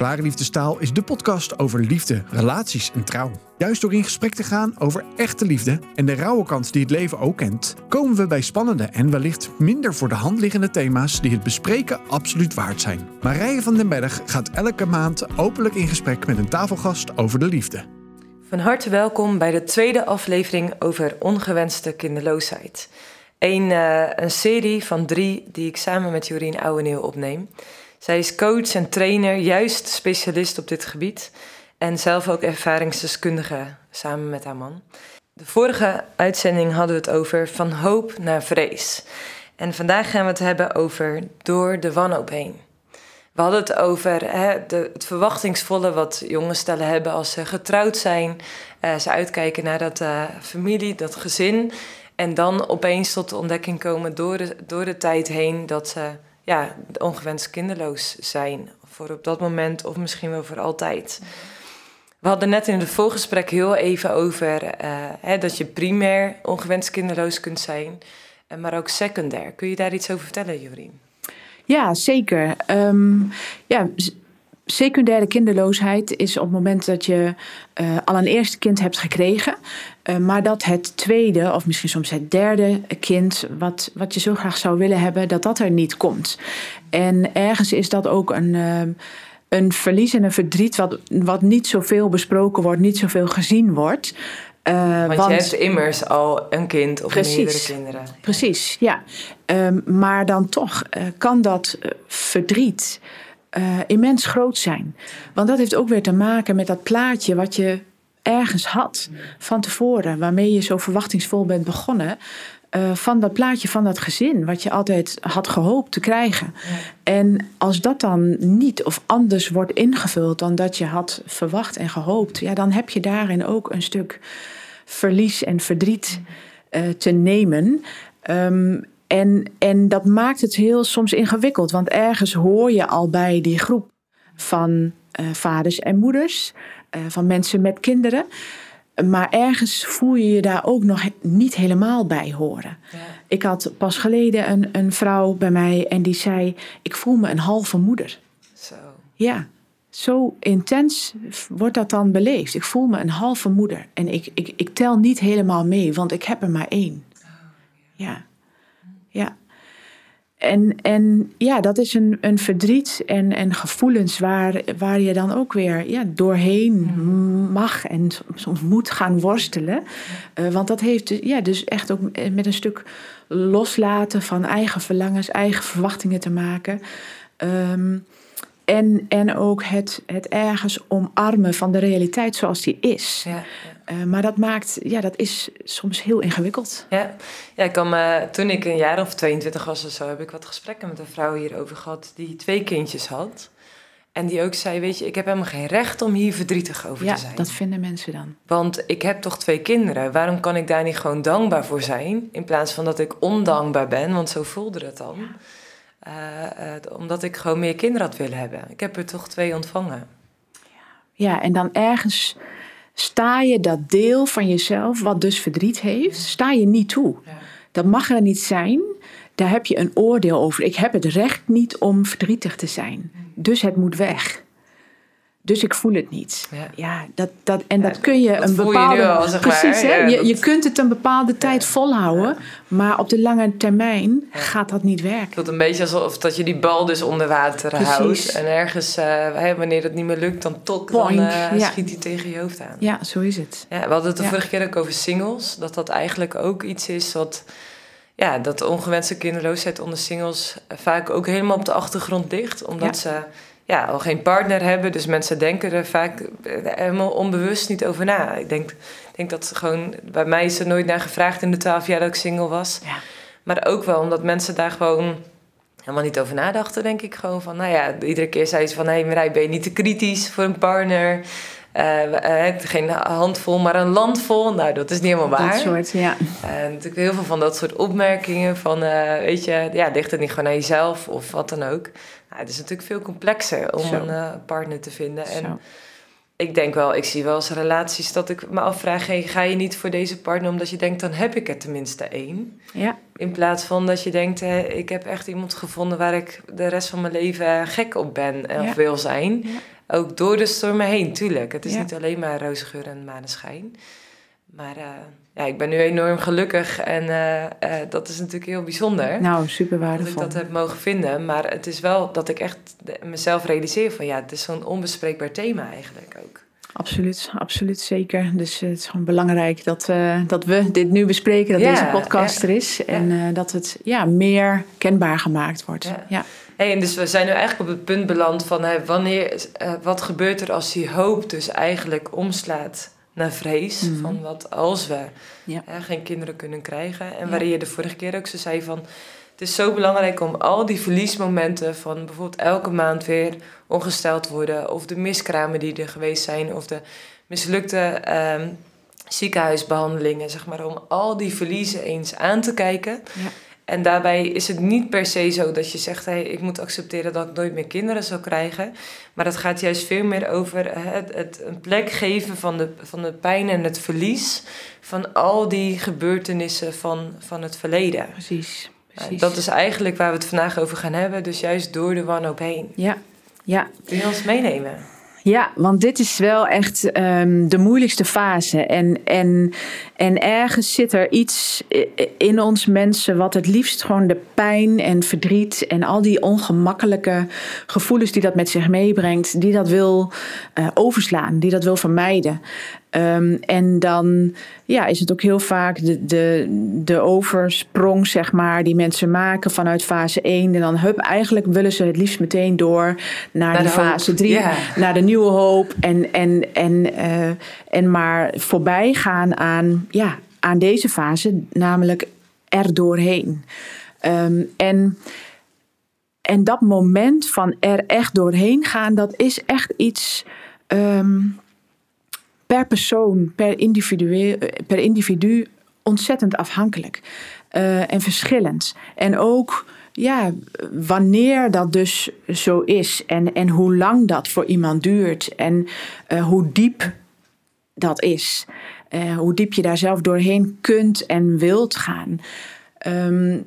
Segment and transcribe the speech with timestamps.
[0.00, 3.30] Klare Liefdestaal is de podcast over liefde, relaties en trouw.
[3.58, 6.90] Juist door in gesprek te gaan over echte liefde en de rauwe kant die het
[6.90, 11.20] leven ook kent, komen we bij spannende en wellicht minder voor de hand liggende thema's
[11.20, 13.08] die het bespreken absoluut waard zijn.
[13.22, 17.46] Marije van den Berg gaat elke maand openlijk in gesprek met een tafelgast over de
[17.46, 17.84] liefde.
[18.48, 22.88] Van harte welkom bij de tweede aflevering over ongewenste kinderloosheid.
[23.38, 27.48] Een, uh, een serie van drie die ik samen met Jorien Ouweneel opneem.
[28.00, 31.30] Zij is coach en trainer, juist specialist op dit gebied.
[31.78, 34.82] En zelf ook ervaringsdeskundige samen met haar man.
[35.32, 39.04] De vorige uitzending hadden we het over van hoop naar vrees.
[39.56, 42.60] En vandaag gaan we het hebben over door de wanhoop heen.
[43.32, 47.96] We hadden het over hè, de, het verwachtingsvolle wat jonge stellen hebben als ze getrouwd
[47.96, 48.40] zijn.
[48.80, 51.72] Uh, ze uitkijken naar dat uh, familie, dat gezin.
[52.14, 56.10] En dan opeens tot de ontdekking komen door door de tijd heen dat ze
[56.50, 58.68] ja, ongewenst kinderloos zijn.
[58.84, 61.20] Voor op dat moment of misschien wel voor altijd.
[62.18, 64.70] We hadden net in het voorgesprek heel even over uh,
[65.20, 67.98] hè, dat je primair ongewenst kinderloos kunt zijn,
[68.58, 69.52] maar ook secundair.
[69.52, 71.00] Kun je daar iets over vertellen, Jorien?
[71.64, 72.56] Ja, zeker.
[72.70, 73.32] Um,
[73.66, 73.88] ja,
[74.66, 77.34] secundaire kinderloosheid is op het moment dat je
[77.80, 79.54] uh, al een eerste kind hebt gekregen,
[80.10, 84.34] uh, maar dat het tweede of misschien soms het derde kind, wat, wat je zo
[84.34, 86.38] graag zou willen hebben, dat dat er niet komt.
[86.90, 88.54] En ergens is dat ook een.
[88.54, 88.80] Uh,
[89.48, 94.14] een verlies en een verdriet wat, wat niet zoveel besproken wordt, niet zoveel gezien wordt.
[94.64, 98.02] Uh, want, want, je hebt immers al een kind of precies, meerdere kinderen.
[98.20, 99.02] Precies, ja.
[99.46, 103.00] Um, maar dan toch uh, kan dat uh, verdriet
[103.86, 104.96] immens groot zijn.
[105.34, 107.80] Want dat heeft ook weer te maken met dat plaatje wat je
[108.22, 112.18] ergens had van tevoren, waarmee je zo verwachtingsvol bent begonnen.
[112.76, 116.54] Uh, van dat plaatje van dat gezin, wat je altijd had gehoopt te krijgen.
[116.54, 117.12] Ja.
[117.12, 121.88] En als dat dan niet of anders wordt ingevuld dan dat je had verwacht en
[121.88, 124.20] gehoopt, ja, dan heb je daarin ook een stuk
[124.84, 126.20] verlies en verdriet
[126.70, 127.84] uh, te nemen.
[128.30, 133.40] Um, en, en dat maakt het heel soms ingewikkeld, want ergens hoor je al bij
[133.40, 133.90] die groep
[134.34, 134.70] van
[135.20, 136.52] uh, vaders en moeders,
[137.08, 138.24] van mensen met kinderen.
[139.04, 142.78] Maar ergens voel je je daar ook nog niet helemaal bij horen.
[142.92, 142.98] Ja.
[143.28, 147.30] Ik had pas geleden een, een vrouw bij mij en die zei: Ik voel me
[147.30, 148.18] een halve moeder.
[148.54, 148.74] Zo.
[149.14, 149.46] Ja,
[149.90, 151.14] zo intens
[151.48, 152.54] wordt dat dan beleefd.
[152.54, 156.12] Ik voel me een halve moeder en ik, ik, ik tel niet helemaal mee, want
[156.12, 157.04] ik heb er maar één.
[157.14, 157.20] Oh,
[157.94, 158.06] ja.
[158.06, 158.24] ja.
[159.08, 159.36] ja.
[160.40, 165.32] En, en ja, dat is een, een verdriet en, en gevoelens waar, waar je dan
[165.32, 166.82] ook weer ja, doorheen
[167.52, 169.82] mag en soms moet gaan worstelen.
[170.34, 172.00] Uh, want dat heeft dus, ja, dus echt ook
[172.32, 172.82] met een stuk
[173.28, 176.80] loslaten van eigen verlangens, eigen verwachtingen te maken.
[177.72, 178.04] Um,
[178.70, 183.22] en, en ook het, het ergens omarmen van de realiteit zoals die is.
[183.26, 183.94] Ja, ja.
[183.94, 186.86] Uh, maar dat maakt, ja, dat is soms heel ingewikkeld.
[186.90, 187.16] Ja,
[187.54, 190.30] ja ik kan me, toen ik een jaar of 22 was of zo, heb ik
[190.30, 193.50] wat gesprekken met een vrouw hierover gehad die twee kindjes had.
[194.12, 197.04] En die ook zei, weet je, ik heb helemaal geen recht om hier verdrietig over
[197.04, 197.34] ja, te zijn.
[197.34, 198.36] dat vinden mensen dan.
[198.46, 200.12] Want ik heb toch twee kinderen.
[200.12, 202.28] Waarom kan ik daar niet gewoon dankbaar voor zijn?
[202.32, 205.16] In plaats van dat ik ondankbaar ben, want zo voelde het dan.
[205.18, 205.36] Ja.
[206.08, 206.14] Uh,
[206.60, 208.64] uh, omdat ik gewoon meer kinderen had willen hebben.
[208.68, 210.08] Ik heb er toch twee ontvangen.
[211.12, 212.36] Ja, en dan ergens
[212.94, 217.16] sta je dat deel van jezelf, wat dus verdriet heeft, sta je niet toe.
[217.24, 217.38] Ja.
[217.72, 218.80] Dat mag er niet zijn.
[219.34, 220.64] Daar heb je een oordeel over.
[220.64, 223.12] Ik heb het recht niet om verdrietig te zijn.
[223.34, 224.42] Dus het moet weg.
[225.42, 226.48] Dus ik voel het niet.
[226.50, 228.96] Ja, ja dat, dat, en dat kun je dat een bepaalde.
[228.96, 229.80] Je al, zeg precies?
[229.80, 232.36] Je, je kunt het een bepaalde tijd volhouden,
[232.68, 235.24] maar op de lange termijn gaat dat niet werken.
[235.24, 237.88] Het voelt een beetje alsof dat je die bal dus onder water precies.
[237.88, 238.32] houdt.
[238.32, 242.30] En ergens, uh, wanneer dat niet meer lukt, dan tok, dan uh, schiet hij tegen
[242.30, 242.76] je hoofd aan.
[242.78, 243.66] Ja, zo is het.
[243.68, 245.56] Ja, we hadden het de vorige keer ook over singles.
[245.56, 247.44] Dat dat eigenlijk ook iets is wat
[248.14, 252.64] ja, dat ongewenste kinderloosheid onder singles vaak ook helemaal op de achtergrond ligt.
[252.64, 253.10] Omdat ja.
[253.10, 253.22] ze
[253.70, 254.92] ja, al geen partner hebben.
[254.92, 256.22] Dus mensen denken er vaak
[256.62, 258.34] helemaal onbewust niet over na.
[258.34, 258.74] Ik denk,
[259.16, 259.94] denk dat ze gewoon...
[260.02, 262.80] Bij mij is er nooit naar gevraagd in de twaalf jaar dat ik single was.
[262.84, 262.96] Ja.
[263.42, 265.16] Maar ook wel omdat mensen daar gewoon
[265.80, 267.14] helemaal niet over nadachten, denk ik.
[267.14, 268.86] Gewoon van, nou ja, iedere keer zei ze van...
[268.86, 271.20] Hé hey, Marij, ben je niet te kritisch voor een partner?
[271.76, 274.54] Uh, uh, geen handvol, maar een landvol.
[274.54, 275.52] Nou, dat is niet helemaal waar.
[275.52, 276.16] Dat soort, ja.
[276.42, 278.80] En uh, natuurlijk heel veel van dat soort opmerkingen van,
[279.20, 281.90] weet je, ja, ligt het niet gewoon aan jezelf of wat dan ook.
[282.28, 283.94] Nou, het is natuurlijk veel complexer om Zo.
[283.94, 285.26] een partner te vinden.
[285.26, 285.58] En Zo.
[286.36, 289.56] ik denk wel, ik zie wel eens relaties dat ik me afvraag: hey, ga je
[289.56, 292.60] niet voor deze partner omdat je denkt, dan heb ik er tenminste één.
[292.72, 292.98] Ja.
[293.16, 296.66] In plaats van dat je denkt, hè, ik heb echt iemand gevonden waar ik de
[296.66, 298.68] rest van mijn leven gek op ben en Ja.
[298.68, 299.40] of wil zijn.
[299.44, 299.50] Ja.
[299.92, 301.52] Ook door de stormen heen, tuurlijk.
[301.52, 301.80] Het is Ja.
[301.80, 303.76] niet alleen maar roze geur en maneschijn.
[304.54, 304.84] Maar eh,
[305.34, 309.20] ja, ik ben nu enorm gelukkig en eh, eh, dat is natuurlijk heel bijzonder.
[309.20, 310.22] Nou, super dat ik waardevol.
[310.22, 311.24] dat heb mogen vinden.
[311.24, 312.58] Maar het is wel dat ik echt
[313.04, 316.40] mezelf realiseer van ja, het is zo'n onbespreekbaar thema eigenlijk ook.
[316.72, 318.30] Absoluut, absoluut zeker.
[318.34, 319.88] Dus het is gewoon belangrijk dat,
[320.26, 322.84] dat we dit nu bespreken, dat Ja, deze podcast ja, er is.
[322.84, 325.92] En dat het ja, meer kenbaar gemaakt wordt.
[326.08, 326.24] Ja.
[326.60, 329.72] Hey, en dus we zijn nu eigenlijk op het punt beland van hè, wanneer, eh,
[329.82, 333.80] wat gebeurt er als die hoop dus eigenlijk omslaat naar vrees.
[333.80, 334.00] Mhm.
[334.00, 334.98] Van wat als we
[335.44, 335.62] Ja.
[335.80, 337.18] geen kinderen kunnen krijgen.
[337.18, 338.78] En waarin je de vorige keer ook zo zei van...
[339.30, 343.34] Het is zo belangrijk om al die verliesmomenten van bijvoorbeeld elke maand weer
[343.66, 344.70] ongesteld worden.
[344.70, 346.54] Of de miskramen die er geweest zijn.
[346.54, 346.80] Of de
[347.26, 348.48] mislukte ehm,
[349.08, 350.66] ziekenhuisbehandelingen, zeg maar.
[350.66, 353.02] Om al die verliezen eens aan te kijken.
[353.12, 353.28] Ja.
[353.70, 357.12] En daarbij is het niet per se zo dat je zegt: hey, ik moet accepteren
[357.12, 358.74] dat ik nooit meer kinderen zal krijgen.
[359.14, 363.02] Maar het gaat juist veel meer over het, het een plek geven van de, van
[363.02, 364.42] de pijn en het verlies.
[364.80, 368.06] van al die gebeurtenissen van, van het verleden.
[368.12, 368.70] Precies.
[368.94, 369.20] Nou, precies.
[369.20, 371.22] dat is eigenlijk waar we het vandaag over gaan hebben.
[371.22, 372.72] Dus juist door de wanhoop heen.
[372.74, 372.98] Ja,
[373.44, 373.70] ja.
[373.84, 374.78] Kun je ons meenemen?
[375.22, 378.66] Ja, want dit is wel echt ehm, de moeilijkste fase.
[378.66, 379.52] En, en,
[379.96, 381.62] en ergens zit er iets
[382.16, 387.26] in ons mensen wat het liefst gewoon de pijn en verdriet en al die ongemakkelijke
[387.66, 390.12] gevoelens die dat met zich meebrengt, die dat wil
[390.54, 392.40] eh, overslaan, die dat wil vermijden.
[392.90, 394.34] Ehm, en dan
[394.64, 396.46] ja, is het ook heel vaak de, de,
[396.84, 400.54] de oversprong, zeg maar, die mensen maken vanuit fase 1.
[400.54, 402.94] En dan hup, eigenlijk willen ze het liefst meteen door
[403.30, 403.72] naar, de hoop.
[403.72, 404.52] fase 3 Ja.
[404.76, 407.30] naar de nieuwe hoop en, en, en, eh,
[407.68, 412.06] en maar voorbij gaan aan, ja, aan deze fase, namelijk
[412.48, 413.44] er doorheen.
[414.00, 414.98] Ehm, en,
[416.20, 420.24] en dat moment van er echt doorheen gaan, dat is echt iets
[420.66, 421.18] ehm,
[422.50, 425.46] per persoon, per individu, per individu
[425.82, 427.02] ontzettend afhankelijk
[427.48, 428.74] eh, en verschillend.
[428.94, 430.32] En ook ja,
[430.72, 435.66] wanneer dat dus zo is en, en hoe lang dat voor iemand duurt en
[436.06, 436.92] eh, hoe diep
[437.74, 438.46] dat is.
[438.88, 442.20] Eh, hoe diep je daar zelf doorheen kunt en wilt gaan.
[442.78, 443.38] Ehm,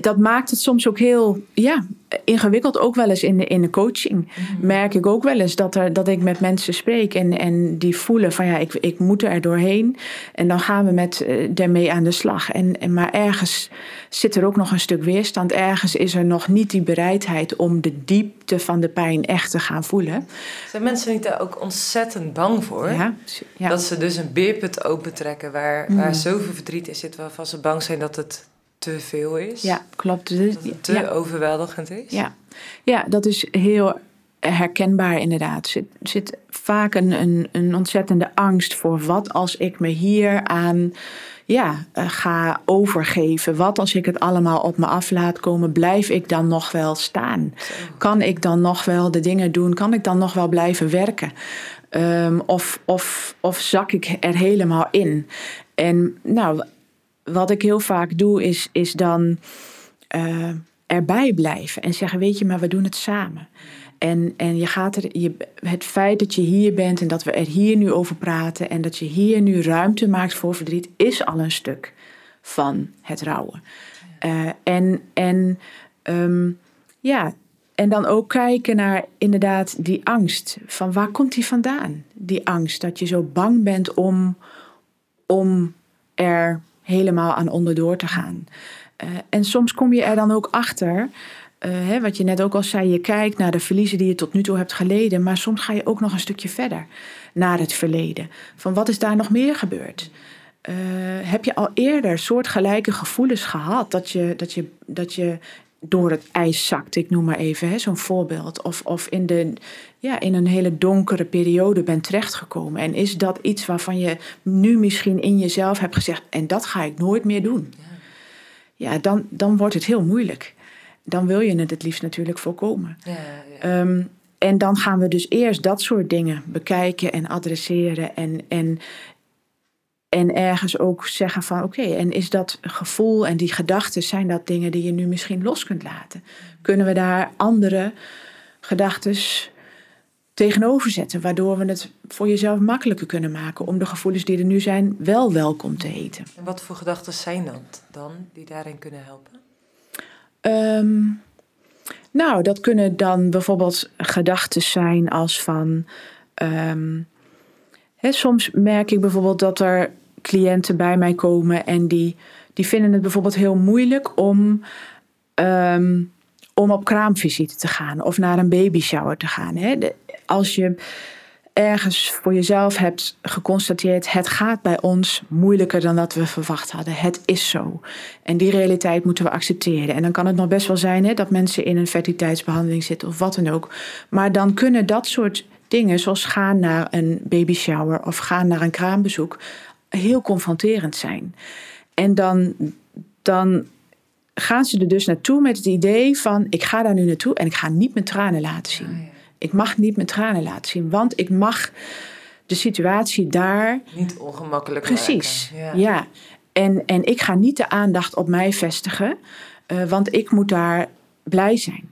[0.00, 1.84] dat maakt het soms ook heel ja,
[2.24, 4.28] ingewikkeld, ook wel eens in de, in de coaching.
[4.60, 7.96] Merk ik ook wel eens dat, er, dat ik met mensen spreek en, en die
[7.96, 9.96] voelen van ja, ik, ik moet er doorheen.
[10.34, 12.50] En dan gaan we met eh, daarmee aan de slag.
[12.50, 13.70] En, en, maar ergens
[14.08, 15.52] zit er ook nog een stuk weerstand.
[15.52, 19.58] Ergens is er nog niet die bereidheid om de diepte van de pijn echt te
[19.58, 20.28] gaan voelen.
[20.70, 22.90] Zijn mensen niet daar ook ontzettend bang voor?
[22.90, 23.14] Ja,
[23.56, 23.68] ja.
[23.68, 25.96] Dat ze dus een beerput opentrekken waar, Mm.
[25.96, 28.44] waar zoveel verdriet in zit, waarvan ze bang zijn dat het
[28.82, 29.62] te veel is.
[29.62, 30.28] ja klopt.
[30.28, 31.08] Dus- Dat het te ja.
[31.08, 32.10] overweldigend is.
[32.10, 32.34] Ja.
[32.84, 33.98] ja, dat is heel
[34.40, 35.64] herkenbaar inderdaad.
[35.64, 40.44] Er zit, zit vaak een, een, een ontzettende angst voor wat als ik me hier
[40.44, 40.92] aan
[41.44, 43.56] ja, eh, ga overgeven.
[43.56, 46.94] Wat als ik het allemaal op me af laat komen, blijf ik dan nog wel
[46.94, 47.54] staan?
[47.98, 49.74] Kan ik dan nog wel de dingen doen?
[49.74, 51.32] Kan ik dan nog wel blijven werken?
[51.88, 55.28] Ehm, of, of, of zak ik er helemaal in?
[55.74, 56.62] En nou,
[57.24, 59.38] wat ik heel vaak doe, is, is dan
[60.08, 60.50] eh,
[60.86, 63.48] erbij blijven en zeggen: Weet je, maar we doen het samen.
[63.98, 67.32] En, en je gaat er, je, het feit dat je hier bent en dat we
[67.32, 71.24] er hier nu over praten en dat je hier nu ruimte maakt voor verdriet, is
[71.24, 71.92] al een stuk
[72.40, 73.62] van het rouwen.
[74.18, 75.58] Eh, en en
[76.02, 76.50] ehm,
[77.00, 77.34] ja,
[77.74, 80.58] en dan ook kijken naar inderdaad die angst.
[80.66, 82.04] Van waar komt die vandaan?
[82.12, 84.36] Die angst dat je zo bang bent om,
[85.26, 85.74] om
[86.14, 88.46] er helemaal aan onderdoor te gaan.
[88.96, 91.08] Eh, en soms kom je er dan ook achter,
[91.58, 94.14] eh, hè, wat je net ook al zei, je kijkt naar de verliezen die je
[94.14, 96.86] tot nu toe hebt geleden, maar soms ga je ook nog een stukje verder
[97.32, 98.30] naar het verleden.
[98.56, 100.10] Van wat is daar nog meer gebeurd?
[100.60, 100.74] Eh,
[101.22, 105.38] heb je al eerder soortgelijke gevoelens gehad dat je, dat je, dat je
[105.84, 109.52] door het ijs zakt, ik noem maar even hè, zo'n voorbeeld, of, of in, de,
[109.98, 112.80] ja, in een hele donkere periode bent terechtgekomen?
[112.80, 116.82] En is dat iets waarvan je nu misschien in jezelf hebt gezegd, en dat ga
[116.82, 117.72] ik nooit meer doen?
[118.76, 120.54] Ja, dan, dan wordt het heel moeilijk.
[121.04, 122.96] Dan wil je het het liefst natuurlijk voorkomen.
[123.04, 123.58] Ja, ja.
[123.58, 124.02] Ehm,
[124.38, 128.16] en dan gaan we dus eerst dat soort dingen bekijken en adresseren.
[128.16, 128.78] En, en,
[130.12, 134.46] en ergens ook zeggen van oké, en is dat gevoel en die gedachten, zijn dat
[134.46, 136.24] dingen die je nu misschien los kunt laten?
[136.62, 137.92] Kunnen we daar andere
[138.60, 139.14] gedachten
[140.34, 141.20] tegenover zetten.
[141.20, 144.96] Waardoor we het voor jezelf makkelijker kunnen maken om de gevoelens die er nu zijn
[144.98, 146.24] wel welkom te heten.
[146.36, 149.32] En wat voor gedachten zijn dat dan die daarin kunnen helpen?
[150.40, 151.00] Ehm,
[152.10, 155.86] nou, dat kunnen dan bijvoorbeeld gedachten zijn als van.
[156.34, 157.00] ehm,
[158.00, 159.90] soms merk ik bijvoorbeeld dat er
[160.22, 162.16] cliënten bij mij komen en die,
[162.52, 164.62] die vinden het bijvoorbeeld heel moeilijk om,
[165.34, 166.02] ehm,
[166.54, 169.56] om op kraamvisite te gaan of naar een babyshower te gaan.
[169.56, 169.76] Hè.
[170.26, 170.74] Als je
[171.52, 176.94] ergens voor jezelf hebt geconstateerd: het gaat bij ons moeilijker dan dat we verwacht hadden.
[176.94, 177.80] Het is zo.
[178.22, 179.94] En die realiteit moeten we accepteren.
[179.94, 183.08] En dan kan het nog best wel zijn hè, dat mensen in een fertiliteitsbehandeling zitten
[183.08, 183.74] of wat dan ook.
[184.08, 188.70] Maar dan kunnen dat soort dingen, zoals gaan naar een babyshower of gaan naar een
[188.70, 189.38] kraambezoek,
[189.98, 191.34] heel confronterend zijn.
[191.94, 192.54] En dan,
[193.22, 193.66] dan
[194.34, 197.46] gaan ze er dus naartoe met het idee van: ik ga daar nu naartoe en
[197.46, 199.08] ik ga niet mijn tranen laten zien.
[199.38, 201.70] Ik mag niet mijn tranen laten zien, want ik mag
[202.46, 206.06] de situatie daar Niet ongemakkelijk Precies, ja.
[206.52, 209.18] En, en ik ga niet de aandacht op mij vestigen,
[209.66, 210.88] eh, want ik moet daar
[211.22, 211.90] blij zijn.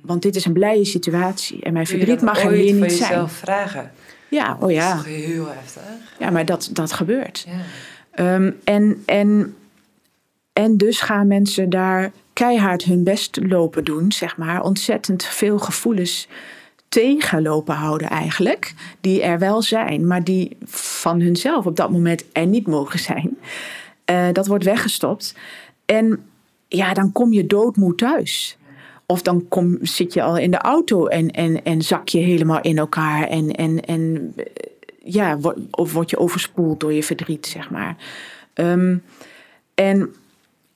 [0.00, 2.92] Want dit is een blije situatie en mijn je verdriet mag er ooit hier niet
[2.92, 3.10] zijn.
[3.10, 3.92] jezelf vragen?
[4.30, 4.90] Ja, oh Dat ja.
[4.90, 5.82] is toch heel heftig?
[6.18, 7.46] Ja, maar dat, dat gebeurt.
[7.48, 7.60] Ja.
[8.10, 9.56] Ehm, en, en,
[10.52, 14.62] en dus gaan mensen daar keihard hun best lopen doen, zeg maar.
[14.62, 16.28] Ontzettend veel gevoelens
[16.88, 18.74] tegen lopen houden eigenlijk.
[19.00, 23.38] Die er wel zijn, maar die van hunzelf op dat moment er niet mogen zijn.
[24.04, 25.34] Eh, dat wordt weggestopt.
[25.84, 26.24] En
[26.68, 28.58] ja, dan kom je doodmoe thuis.
[29.10, 32.60] Of dan kom, zit je al in de auto en, en, en zak je helemaal
[32.60, 33.26] in elkaar.
[33.28, 34.44] En, en, en eh,
[35.04, 37.96] ja, wo- of word je overspoeld door je verdriet, zeg maar.
[38.54, 38.96] Ehm,
[39.74, 40.14] en,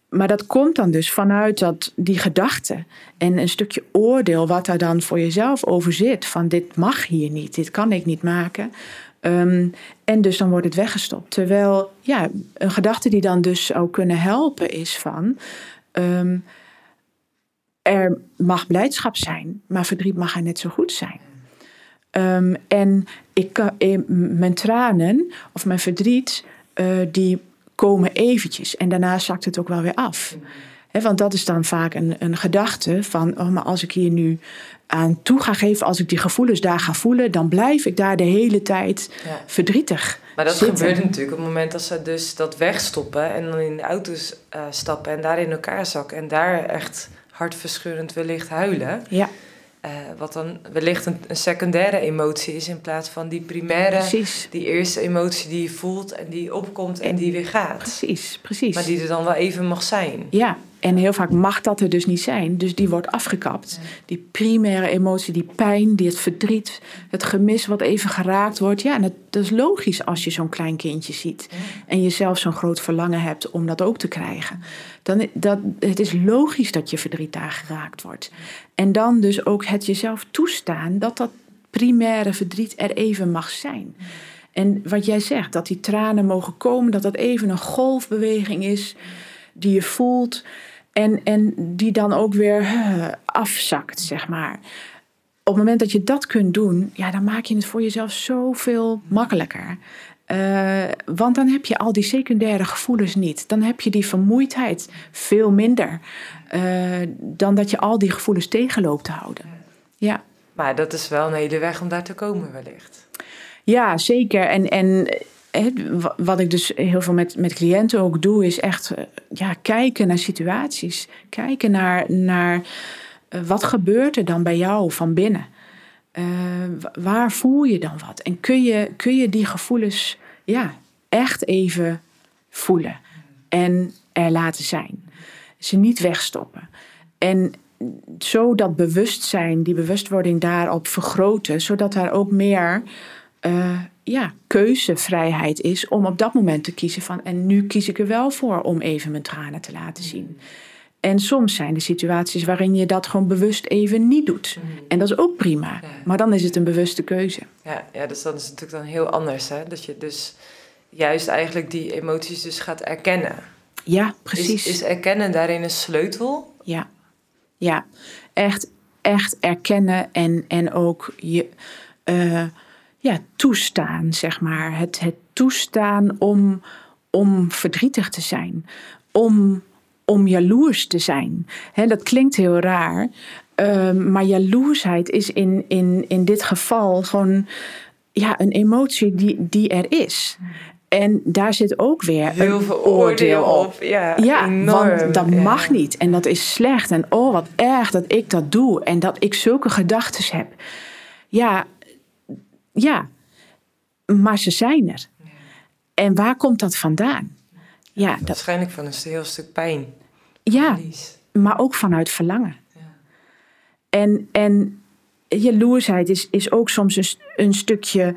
[0.09, 2.85] maar dat komt dan dus vanuit dat, die gedachte
[3.19, 6.27] en een stukje oordeel wat daar dan voor jezelf over zit.
[6.27, 8.73] Van dit mag hier niet, dit kan ik niet maken.
[9.21, 9.69] Ehm,
[10.05, 11.31] en dus dan wordt het weggestopt.
[11.31, 15.39] Terwijl ja, een gedachte die dan dus zou kunnen helpen is van...
[15.93, 16.37] ehm,
[17.85, 21.21] er mag blijdschap zijn, maar verdriet mag er net zo goed zijn.
[22.11, 23.63] Ehm, en ik,
[24.09, 27.41] mijn tranen of mijn verdriet, eh, die
[27.75, 28.77] komen eventjes.
[28.77, 30.37] En daarna zakt het ook wel weer af.
[30.89, 33.39] Hè, want dat is dan vaak een, een gedachte van...
[33.41, 34.39] Oh, maar als ik hier nu
[34.87, 35.87] aan toe ga geven...
[35.87, 37.31] als ik die gevoelens daar ga voelen...
[37.33, 39.41] dan blijf ik daar de hele tijd Ja.
[39.47, 40.77] verdrietig Maar dat zitten.
[40.79, 44.35] gebeurt natuurlijk op het moment dat ze dus dat wegstoppen en dan in de auto's
[44.49, 49.03] eh, stappen en daar in elkaar zakken en daar echt hartverscheurend wellicht huilen.
[49.09, 49.29] Ja,
[49.81, 54.49] Eh, wat dan wellicht een, een secundaire emotie is in plaats van die primaire, precies.
[54.51, 57.79] die eerste emotie die je voelt en die opkomt en die weer gaat.
[57.79, 58.75] Precies, precies.
[58.75, 60.27] Maar die er dan wel even mag zijn.
[60.31, 62.59] Ja, en heel vaak mag dat er dus niet zijn.
[62.59, 63.81] Dus die wordt afgekapt.
[64.05, 68.83] Die primaire emotie, die pijn, die het verdriet, het gemis wat even geraakt wordt.
[68.83, 71.49] Ja, en dat, dat is logisch als je zo'n klein kindje ziet.
[71.87, 74.63] En je zelf zo'n groot verlangen hebt om dat ook te krijgen.
[75.03, 78.31] Dan, dat, het is logisch dat je verdriet daar geraakt wordt.
[78.75, 81.31] En dan dus ook het jezelf toestaan dat dat
[81.71, 83.97] primaire verdriet er even mag zijn.
[84.53, 88.97] En wat jij zegt, dat die tranen mogen komen, dat dat even een golfbeweging is
[89.53, 90.43] die je voelt
[90.95, 92.67] en, en die dan ook weer
[93.25, 94.59] afzakt, zeg maar.
[95.43, 98.13] Op het moment dat je dat kunt doen, ja, dan maak je het voor jezelf
[98.13, 99.79] zoveel makkelijker.
[100.25, 103.49] Eh, want dan heb je al die secundaire gevoelens niet.
[103.49, 106.01] Dan heb je die vermoeidheid veel minder
[106.49, 106.63] eh,
[107.19, 109.45] dan dat je al die gevoelens tegenloopt te houden.
[109.97, 110.23] Ja.
[110.53, 113.07] Maar dat is wel een hele weg om daar te komen wellicht.
[113.65, 114.43] Ja, zeker.
[114.43, 115.09] En, en
[116.17, 120.07] wat ik dus heel veel met, met cliënten ook doe, is echt eh, ja, kijken
[120.07, 121.09] naar situaties.
[121.29, 122.61] Kijken naar, naar
[123.29, 125.47] eh, wat gebeurt er dan bij jou van binnen.
[126.11, 126.25] Eh,
[126.81, 128.21] wa- waar voel je dan wat?
[128.21, 130.75] En kun je, kun je die gevoelens ja,
[131.09, 132.03] echt even
[132.51, 132.97] voelen
[133.49, 135.05] en er laten zijn.
[135.59, 136.69] Ze niet wegstoppen.
[137.19, 137.53] En
[138.19, 142.83] zo dat bewustzijn, die bewustwording daarop vergroten, zodat daar ook meer
[144.05, 148.07] ja, keuzevrijheid is om op dat moment te kiezen van en nu kies ik er
[148.07, 150.39] wel voor om even mijn tranen te laten zien.
[151.01, 154.59] En soms zijn er situaties waarin je dat gewoon bewust even niet doet.
[154.89, 155.81] En dat is ook prima.
[156.05, 157.41] Maar dan is het een bewuste keuze.
[157.65, 159.49] Ja, ja, dus dat is natuurlijk dan heel anders.
[159.49, 159.63] Hè?
[159.69, 160.35] Dat je dus
[160.89, 163.35] juist eigenlijk die emoties dus gaat erkennen.
[163.85, 164.67] Ja, precies.
[164.67, 166.55] Is, is erkennen daarin een sleutel?
[166.63, 166.89] Ja,
[167.57, 167.87] ja.
[168.33, 168.71] Echt,
[169.01, 171.49] echt erkennen en, en ook je
[172.05, 172.45] eh,
[173.05, 174.79] ja, toestaan, zeg maar.
[174.79, 176.63] Het, het toestaan om,
[177.11, 178.67] om verdrietig te zijn,
[179.13, 179.63] om,
[180.05, 181.47] om jaloers te zijn.
[181.73, 183.09] Hè, dat klinkt heel raar,
[183.55, 187.47] Ehm, maar jaloersheid is in, in, in dit geval gewoon
[188.13, 190.39] ja, een emotie die, die er is.
[190.89, 193.67] En daar zit ook weer Heel een veel oordeel op.
[193.67, 193.83] op.
[193.83, 194.89] Ja, Ja, enorm.
[194.99, 195.43] want dat Ja.
[195.43, 195.97] mag niet.
[195.97, 196.91] En dat is slecht.
[196.91, 198.85] En oh, wat erg dat ik dat doe.
[198.85, 200.47] En dat ik zulke gedachten heb.
[201.29, 201.65] Ja,
[202.75, 203.09] ja.
[204.23, 205.07] Maar ze zijn er.
[205.95, 207.37] En waar komt dat vandaan?
[207.93, 209.87] Ja, dat, Waarschijnlijk van een heel stuk pijn.
[210.43, 211.19] ja Verlies.
[211.33, 212.57] maar ook vanuit verlangen.
[212.75, 212.81] Ja.
[213.89, 214.83] En, en
[215.29, 218.15] jaloersheid is, is ook soms een, st- een stukje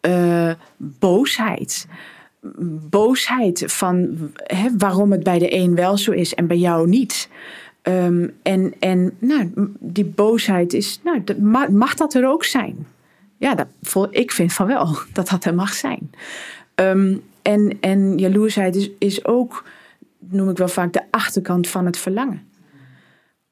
[0.00, 1.86] eh, boosheid.
[2.90, 7.28] Boosheid van hè, waarom het bij de een wel zo is en bij jou niet.
[7.82, 11.38] Ehm, en en nou, die boosheid is, nou, dat,
[11.70, 12.86] mag dat er ook zijn?
[13.42, 16.10] Ja, dat, vol- ik vind van wel dat dat er mag zijn.
[16.74, 19.64] Ehm, en, en jaloersheid is, is ook,
[20.18, 22.50] noem ik wel vaak, de achterkant van het verlangen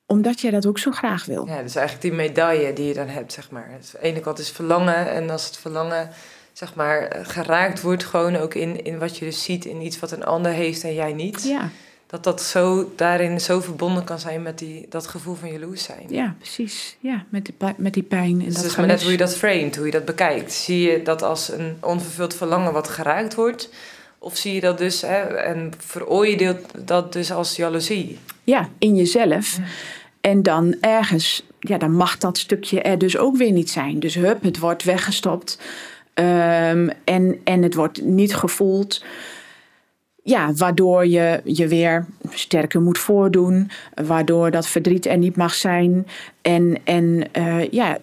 [0.06, 1.46] omdat jij dat ook zo graag wil.
[1.46, 3.70] Ja, dus eigenlijk die medaille die je dan hebt, zeg maar.
[3.80, 6.10] Dus aan de ene kant is verlangen en als het verlangen,
[6.52, 10.10] zeg maar, geraakt wordt, gewoon ook in, in wat je dus ziet in iets wat
[10.12, 11.42] een ander heeft en jij niet.
[11.42, 11.70] Ja,
[12.10, 16.06] Dat dat zo daarin zo verbonden kan zijn met die, dat gevoel van jaloers zijn.
[16.08, 16.96] ja precies.
[17.00, 18.30] Ja, met die, met die pijn.
[18.32, 20.52] En Dus dat het is maar net hoe je dat framet, hoe je dat bekijkt.
[20.52, 23.70] Zie je dat als een onvervuld verlangen wat geraakt wordt?
[24.18, 28.18] Of zie je dat dus, hè, en veroordeelt dat dus als jaloezie?
[28.44, 29.58] Ja, in jezelf.
[30.20, 34.00] En dan ergens, ja, dan mag dat stukje er dus ook weer niet zijn.
[34.00, 35.58] Dus hup, het wordt weggestopt.
[36.14, 39.04] Ehm, en, en het wordt niet gevoeld.
[40.22, 43.70] Ja, waardoor je je weer sterker moet voordoen.
[44.04, 46.06] Waardoor dat verdriet er niet mag zijn.
[46.42, 47.98] En, en eh, ja,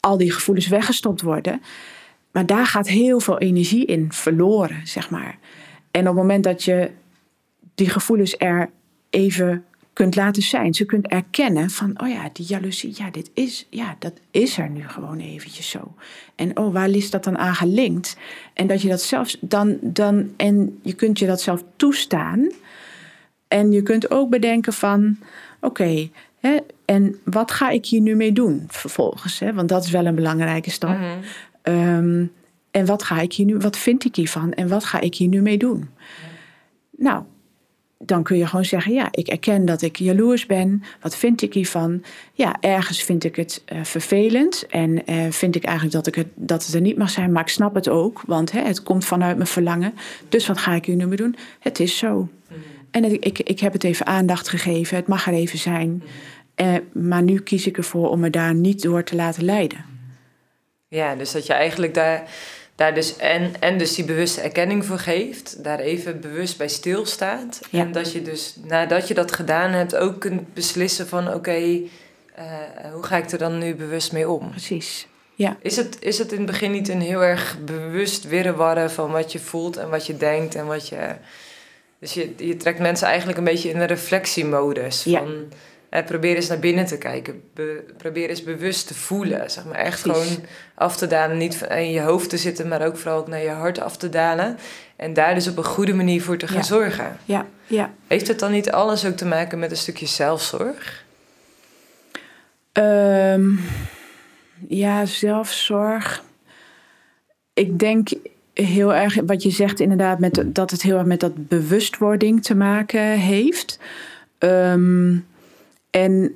[0.00, 1.62] al die gevoelens weggestopt worden.
[2.32, 5.38] Maar daar gaat heel veel energie in verloren, zeg maar.
[5.90, 6.90] En op het moment dat je
[7.74, 8.70] die gevoelens er
[9.10, 10.74] even kunt laten zijn.
[10.74, 14.70] Ze kunt erkennen van, oh ja, die jaloezie, ja, dit is, ja, dat is er
[14.70, 15.94] nu gewoon eventjes zo.
[16.34, 18.16] En oh, waar is dat dan aan gelinkt?
[18.54, 22.50] En dat je dat zelfs dan, dan, en je kunt je dat zelf toestaan.
[23.48, 25.18] En je kunt ook bedenken van,
[25.60, 29.38] oké, hè, en wat ga ik hier nu mee doen vervolgens?
[29.38, 29.52] Hè?
[29.52, 30.98] Want dat is wel een belangrijke stap.
[31.62, 32.24] Ehm,
[32.70, 35.28] en wat ga ik hier nu, wat vind ik hiervan en wat ga ik hier
[35.28, 35.88] nu mee doen?
[36.96, 37.24] Nou,
[38.06, 40.82] dan kun je gewoon zeggen: Ja, ik erken dat ik jaloers ben.
[41.00, 42.02] Wat vind ik hiervan?
[42.32, 44.66] Ja, ergens vind ik het eh, vervelend.
[44.66, 47.32] En eh, vind ik eigenlijk dat, ik het, dat het er niet mag zijn.
[47.32, 49.94] Maar ik snap het ook, want hè, het komt vanuit mijn verlangen.
[50.28, 51.36] Dus wat ga ik hier nu mee doen?
[51.60, 52.28] Het is zo.
[52.90, 54.96] En het- ik, ik heb het even aandacht gegeven.
[54.96, 56.02] Het mag er even zijn.
[56.54, 59.84] Eh, maar nu kies ik ervoor om me daar niet door te laten leiden.
[60.88, 62.22] Ja, dus dat je eigenlijk daar,
[62.82, 67.60] daar dus en, en dus die bewuste erkenning voor geeft, daar even bewust bij stilstaat.
[67.70, 67.80] Ja.
[67.80, 71.80] En dat je dus nadat je dat gedaan hebt ook kunt beslissen van oké,
[72.34, 72.44] eh,
[72.92, 74.50] hoe ga ik er dan nu bewust mee om?
[74.50, 75.06] Precies.
[75.34, 75.56] Ja.
[75.60, 79.32] Is het, is het in het begin niet een heel erg bewust wirrewarren van wat
[79.32, 81.14] je voelt en wat je denkt en wat je...
[81.98, 85.22] Dus je, je trekt mensen eigenlijk een beetje in een reflectiemodus Ja.
[85.92, 87.42] Eh, probeer eens naar binnen te kijken.
[87.54, 89.50] Be- probeer eens bewust te voelen.
[89.50, 90.28] Zeg maar echt Precies.
[90.28, 91.36] gewoon af te dalen.
[91.36, 93.96] Niet van- in je hoofd te zitten, maar ook vooral ook naar je hart af
[93.96, 94.56] te dalen.
[94.96, 96.62] En daar dus op een goede manier voor te gaan Ja.
[96.62, 97.16] zorgen.
[97.24, 97.90] Ja, ja.
[98.06, 101.04] Heeft het dan niet alles ook te maken met een stukje zelfzorg?
[102.72, 103.50] Ehm,
[104.68, 106.22] ja, zelfzorg.
[107.54, 108.08] Ik denk
[108.54, 112.54] heel erg wat je zegt inderdaad, met, dat het heel erg met dat bewustwording te
[112.54, 113.78] maken heeft.
[114.38, 115.16] Ehm,
[115.92, 116.34] en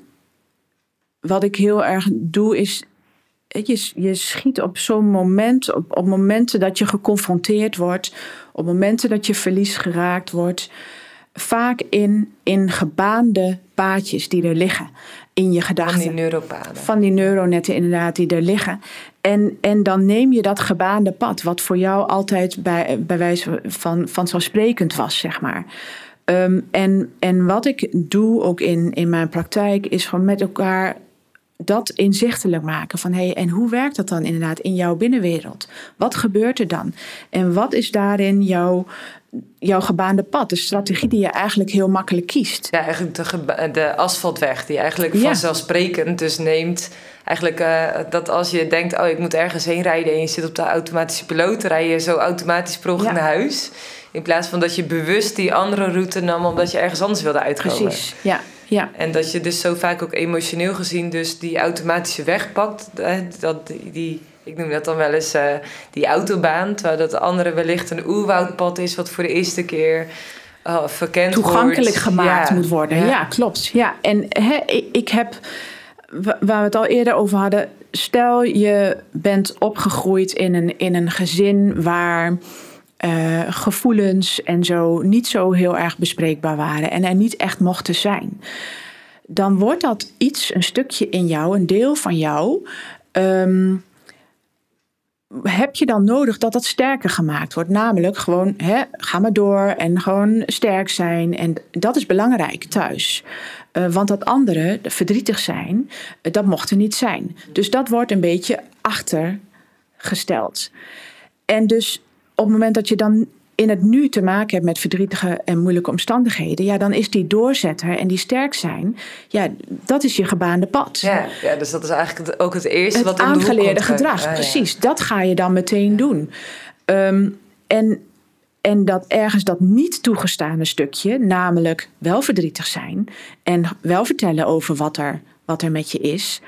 [1.20, 2.82] wat ik heel erg doe is,
[3.48, 8.14] je, je schiet op zo'n moment, op, op momenten dat je geconfronteerd wordt,
[8.52, 10.70] op momenten dat je verlies geraakt wordt,
[11.32, 14.88] vaak in, in gebaande paadjes die er liggen
[15.32, 16.76] in je Van gedachten die neuropaden.
[16.76, 18.80] van die neuronetten inderdaad die er liggen.
[19.20, 23.60] En, en dan neem je dat gebaande pad, wat voor jou altijd bij, bij wijze
[23.64, 25.64] van vanzelfsprekend was, zeg maar.
[26.26, 30.96] Ehm, en, en wat ik doe ook in, in mijn praktijk, is gewoon met elkaar
[31.56, 32.98] dat inzichtelijk maken.
[32.98, 35.68] Van hé, hey, en hoe werkt dat dan inderdaad in jouw binnenwereld?
[35.96, 36.94] Wat gebeurt er dan?
[37.30, 38.86] En wat is daarin jouw,
[39.58, 40.48] jouw gebaande pad?
[40.48, 42.68] De strategie die je eigenlijk heel makkelijk kiest.
[42.70, 45.20] Ja, eigenlijk de, de asfaltweg die eigenlijk Ja.
[45.20, 46.90] vanzelfsprekend dus neemt.
[47.24, 50.44] Eigenlijk eh, dat als je denkt, oh ik moet ergens heen rijden en je zit
[50.44, 53.12] op de automatische piloot, rij je zo automatisch Ja.
[53.12, 53.70] naar huis.
[54.16, 57.40] In plaats van dat je bewust die andere route nam omdat je ergens anders wilde
[57.40, 57.82] uitkomen.
[57.82, 58.40] Precies, ja.
[58.64, 58.90] ja.
[58.96, 62.90] En dat je dus zo vaak ook emotioneel gezien dus die automatische weg pakt.
[63.38, 65.44] Dat die, ik noem dat dan wel eens eh,
[65.90, 66.74] die autobaan.
[66.74, 70.06] Terwijl dat andere wellicht een oerwoudpad is wat voor de eerste keer
[70.66, 71.96] uh, verkend toegankelijk wordt.
[71.96, 73.06] gemaakt Ja, moet worden.
[73.06, 73.66] Ja, klopt.
[73.66, 75.38] Ja, en hè, ik, ik heb
[76.40, 77.68] waar we het al eerder over hadden.
[77.90, 82.38] Stel je bent opgegroeid in een, in een gezin waar
[83.04, 87.94] uh, gevoelens en zo niet zo heel erg bespreekbaar waren en er niet echt mochten
[87.94, 88.40] zijn.
[89.26, 92.68] Dan wordt dat iets, een stukje in jou, een deel van jou.
[93.12, 93.84] Um,
[95.42, 97.70] heb je dan nodig dat dat sterker gemaakt wordt?
[97.70, 101.36] Namelijk gewoon, hè, ga maar door en gewoon sterk zijn.
[101.36, 103.24] En dat is belangrijk thuis.
[103.72, 105.90] Uh, want dat andere, verdrietig zijn,
[106.22, 107.36] uh, dat mocht er niet zijn.
[107.52, 110.70] Dus dat wordt een beetje achtergesteld.
[111.44, 112.02] En dus
[112.36, 115.58] op het moment dat je dan in het nu te maken hebt met verdrietige en
[115.58, 118.96] moeilijke omstandigheden, ja, dan is die doorzetter en die sterk zijn,
[119.28, 121.00] ja, dat is je gebaande pad.
[121.00, 124.32] Ja, ja dus dat is eigenlijk ook het eerste het wat aangeleerde gedrag.
[124.32, 126.30] precies, dat ga je dan meteen doen.
[126.84, 128.02] Um, en,
[128.60, 133.06] en dat ergens dat niet toegestane stukje, namelijk wel verdrietig zijn
[133.42, 136.40] en wel vertellen over wat er, wat er met je is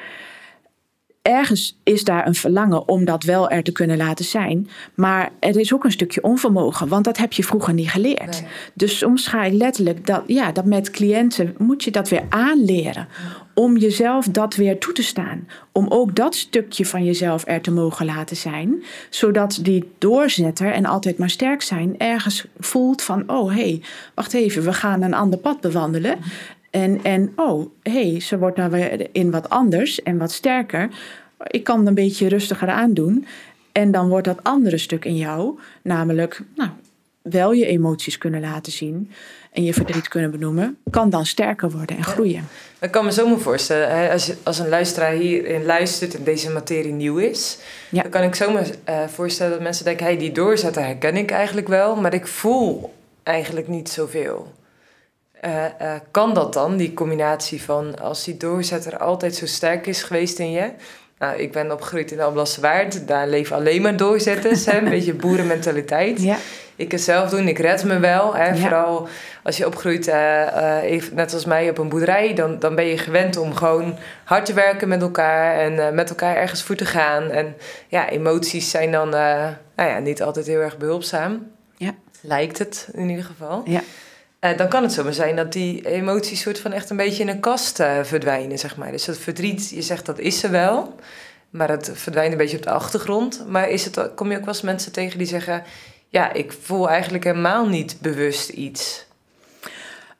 [1.29, 4.69] ergens is daar een verlangen om dat wel er te kunnen laten zijn.
[4.95, 8.43] Maar er is ook een stukje onvermogen, want dat heb je vroeger niet geleerd.
[8.75, 13.09] Dus soms ga je letterlijk dat, ja, dat met cliënten moet je dat weer aanleren.
[13.55, 15.49] Om jezelf dat weer toe te staan.
[15.73, 18.83] Om ook dat stukje van jezelf er te mogen laten zijn.
[19.11, 23.83] Zodat die doorzetter en altijd maar sterk zijn ergens voelt van: oh hé, hey,
[24.15, 26.19] wacht even, we gaan een ander pad bewandelen.
[26.83, 30.89] En, en oh, hé, hey, ze wordt nou weer in wat anders en wat sterker.
[31.47, 33.27] Ik kan het een beetje rustiger aandoen.
[33.73, 36.71] En dan wordt dat andere stuk in jou, namelijk nou,
[37.23, 39.11] wel je emoties kunnen laten zien
[39.53, 42.49] en je verdriet kunnen benoemen, kan dan sterker worden en groeien.
[42.81, 46.93] Ik kan me zo maar voorstellen, als, als een luisteraar hierin luistert en deze materie
[46.93, 47.59] nieuw is,
[47.91, 51.31] dan kan ik zo me uh, voorstellen dat mensen denken: hey, die doorzetter herken ik
[51.31, 54.53] eigenlijk wel, maar ik voel eigenlijk niet zoveel.
[55.45, 60.03] Uh, uh, kan dat dan, die combinatie van als die doorzetter altijd zo sterk is
[60.03, 60.71] geweest in je?
[61.19, 66.23] Nou, ik ben opgegroeid in Alblasserwaard, daar leven alleen maar doorzetters, hè, een beetje boerenmentaliteit.
[66.23, 66.37] Ja.
[66.77, 68.35] Ik kan zelf doen, ik red me wel.
[68.35, 69.09] Hè, Vooral
[69.43, 72.99] als je opgroeit, uh, even, net als mij, op een boerderij, dan, dan ben je
[72.99, 77.31] gewend om gewoon hard te werken met elkaar en met elkaar ergens voor te gaan.
[77.31, 77.57] En
[77.89, 81.51] ja, emoties zijn dan nou ja, niet altijd heel erg behulpzaam.
[81.77, 81.95] Ja.
[82.21, 83.63] Lijkt het in ieder geval.
[83.65, 83.81] Ja.
[84.41, 87.29] Uh, dan kan het zomaar zijn dat die emoties soort van echt een beetje in
[87.29, 88.91] een kast uh, verdwijnen, zeg maar.
[88.91, 90.95] Dus dat verdriet, je zegt dat is er wel,
[91.51, 93.45] maar het verdwijnt een beetje op de achtergrond.
[93.49, 95.63] Maar is het, kom je ook wel eens mensen tegen die zeggen...
[96.09, 99.07] ja, ik voel eigenlijk helemaal niet bewust iets...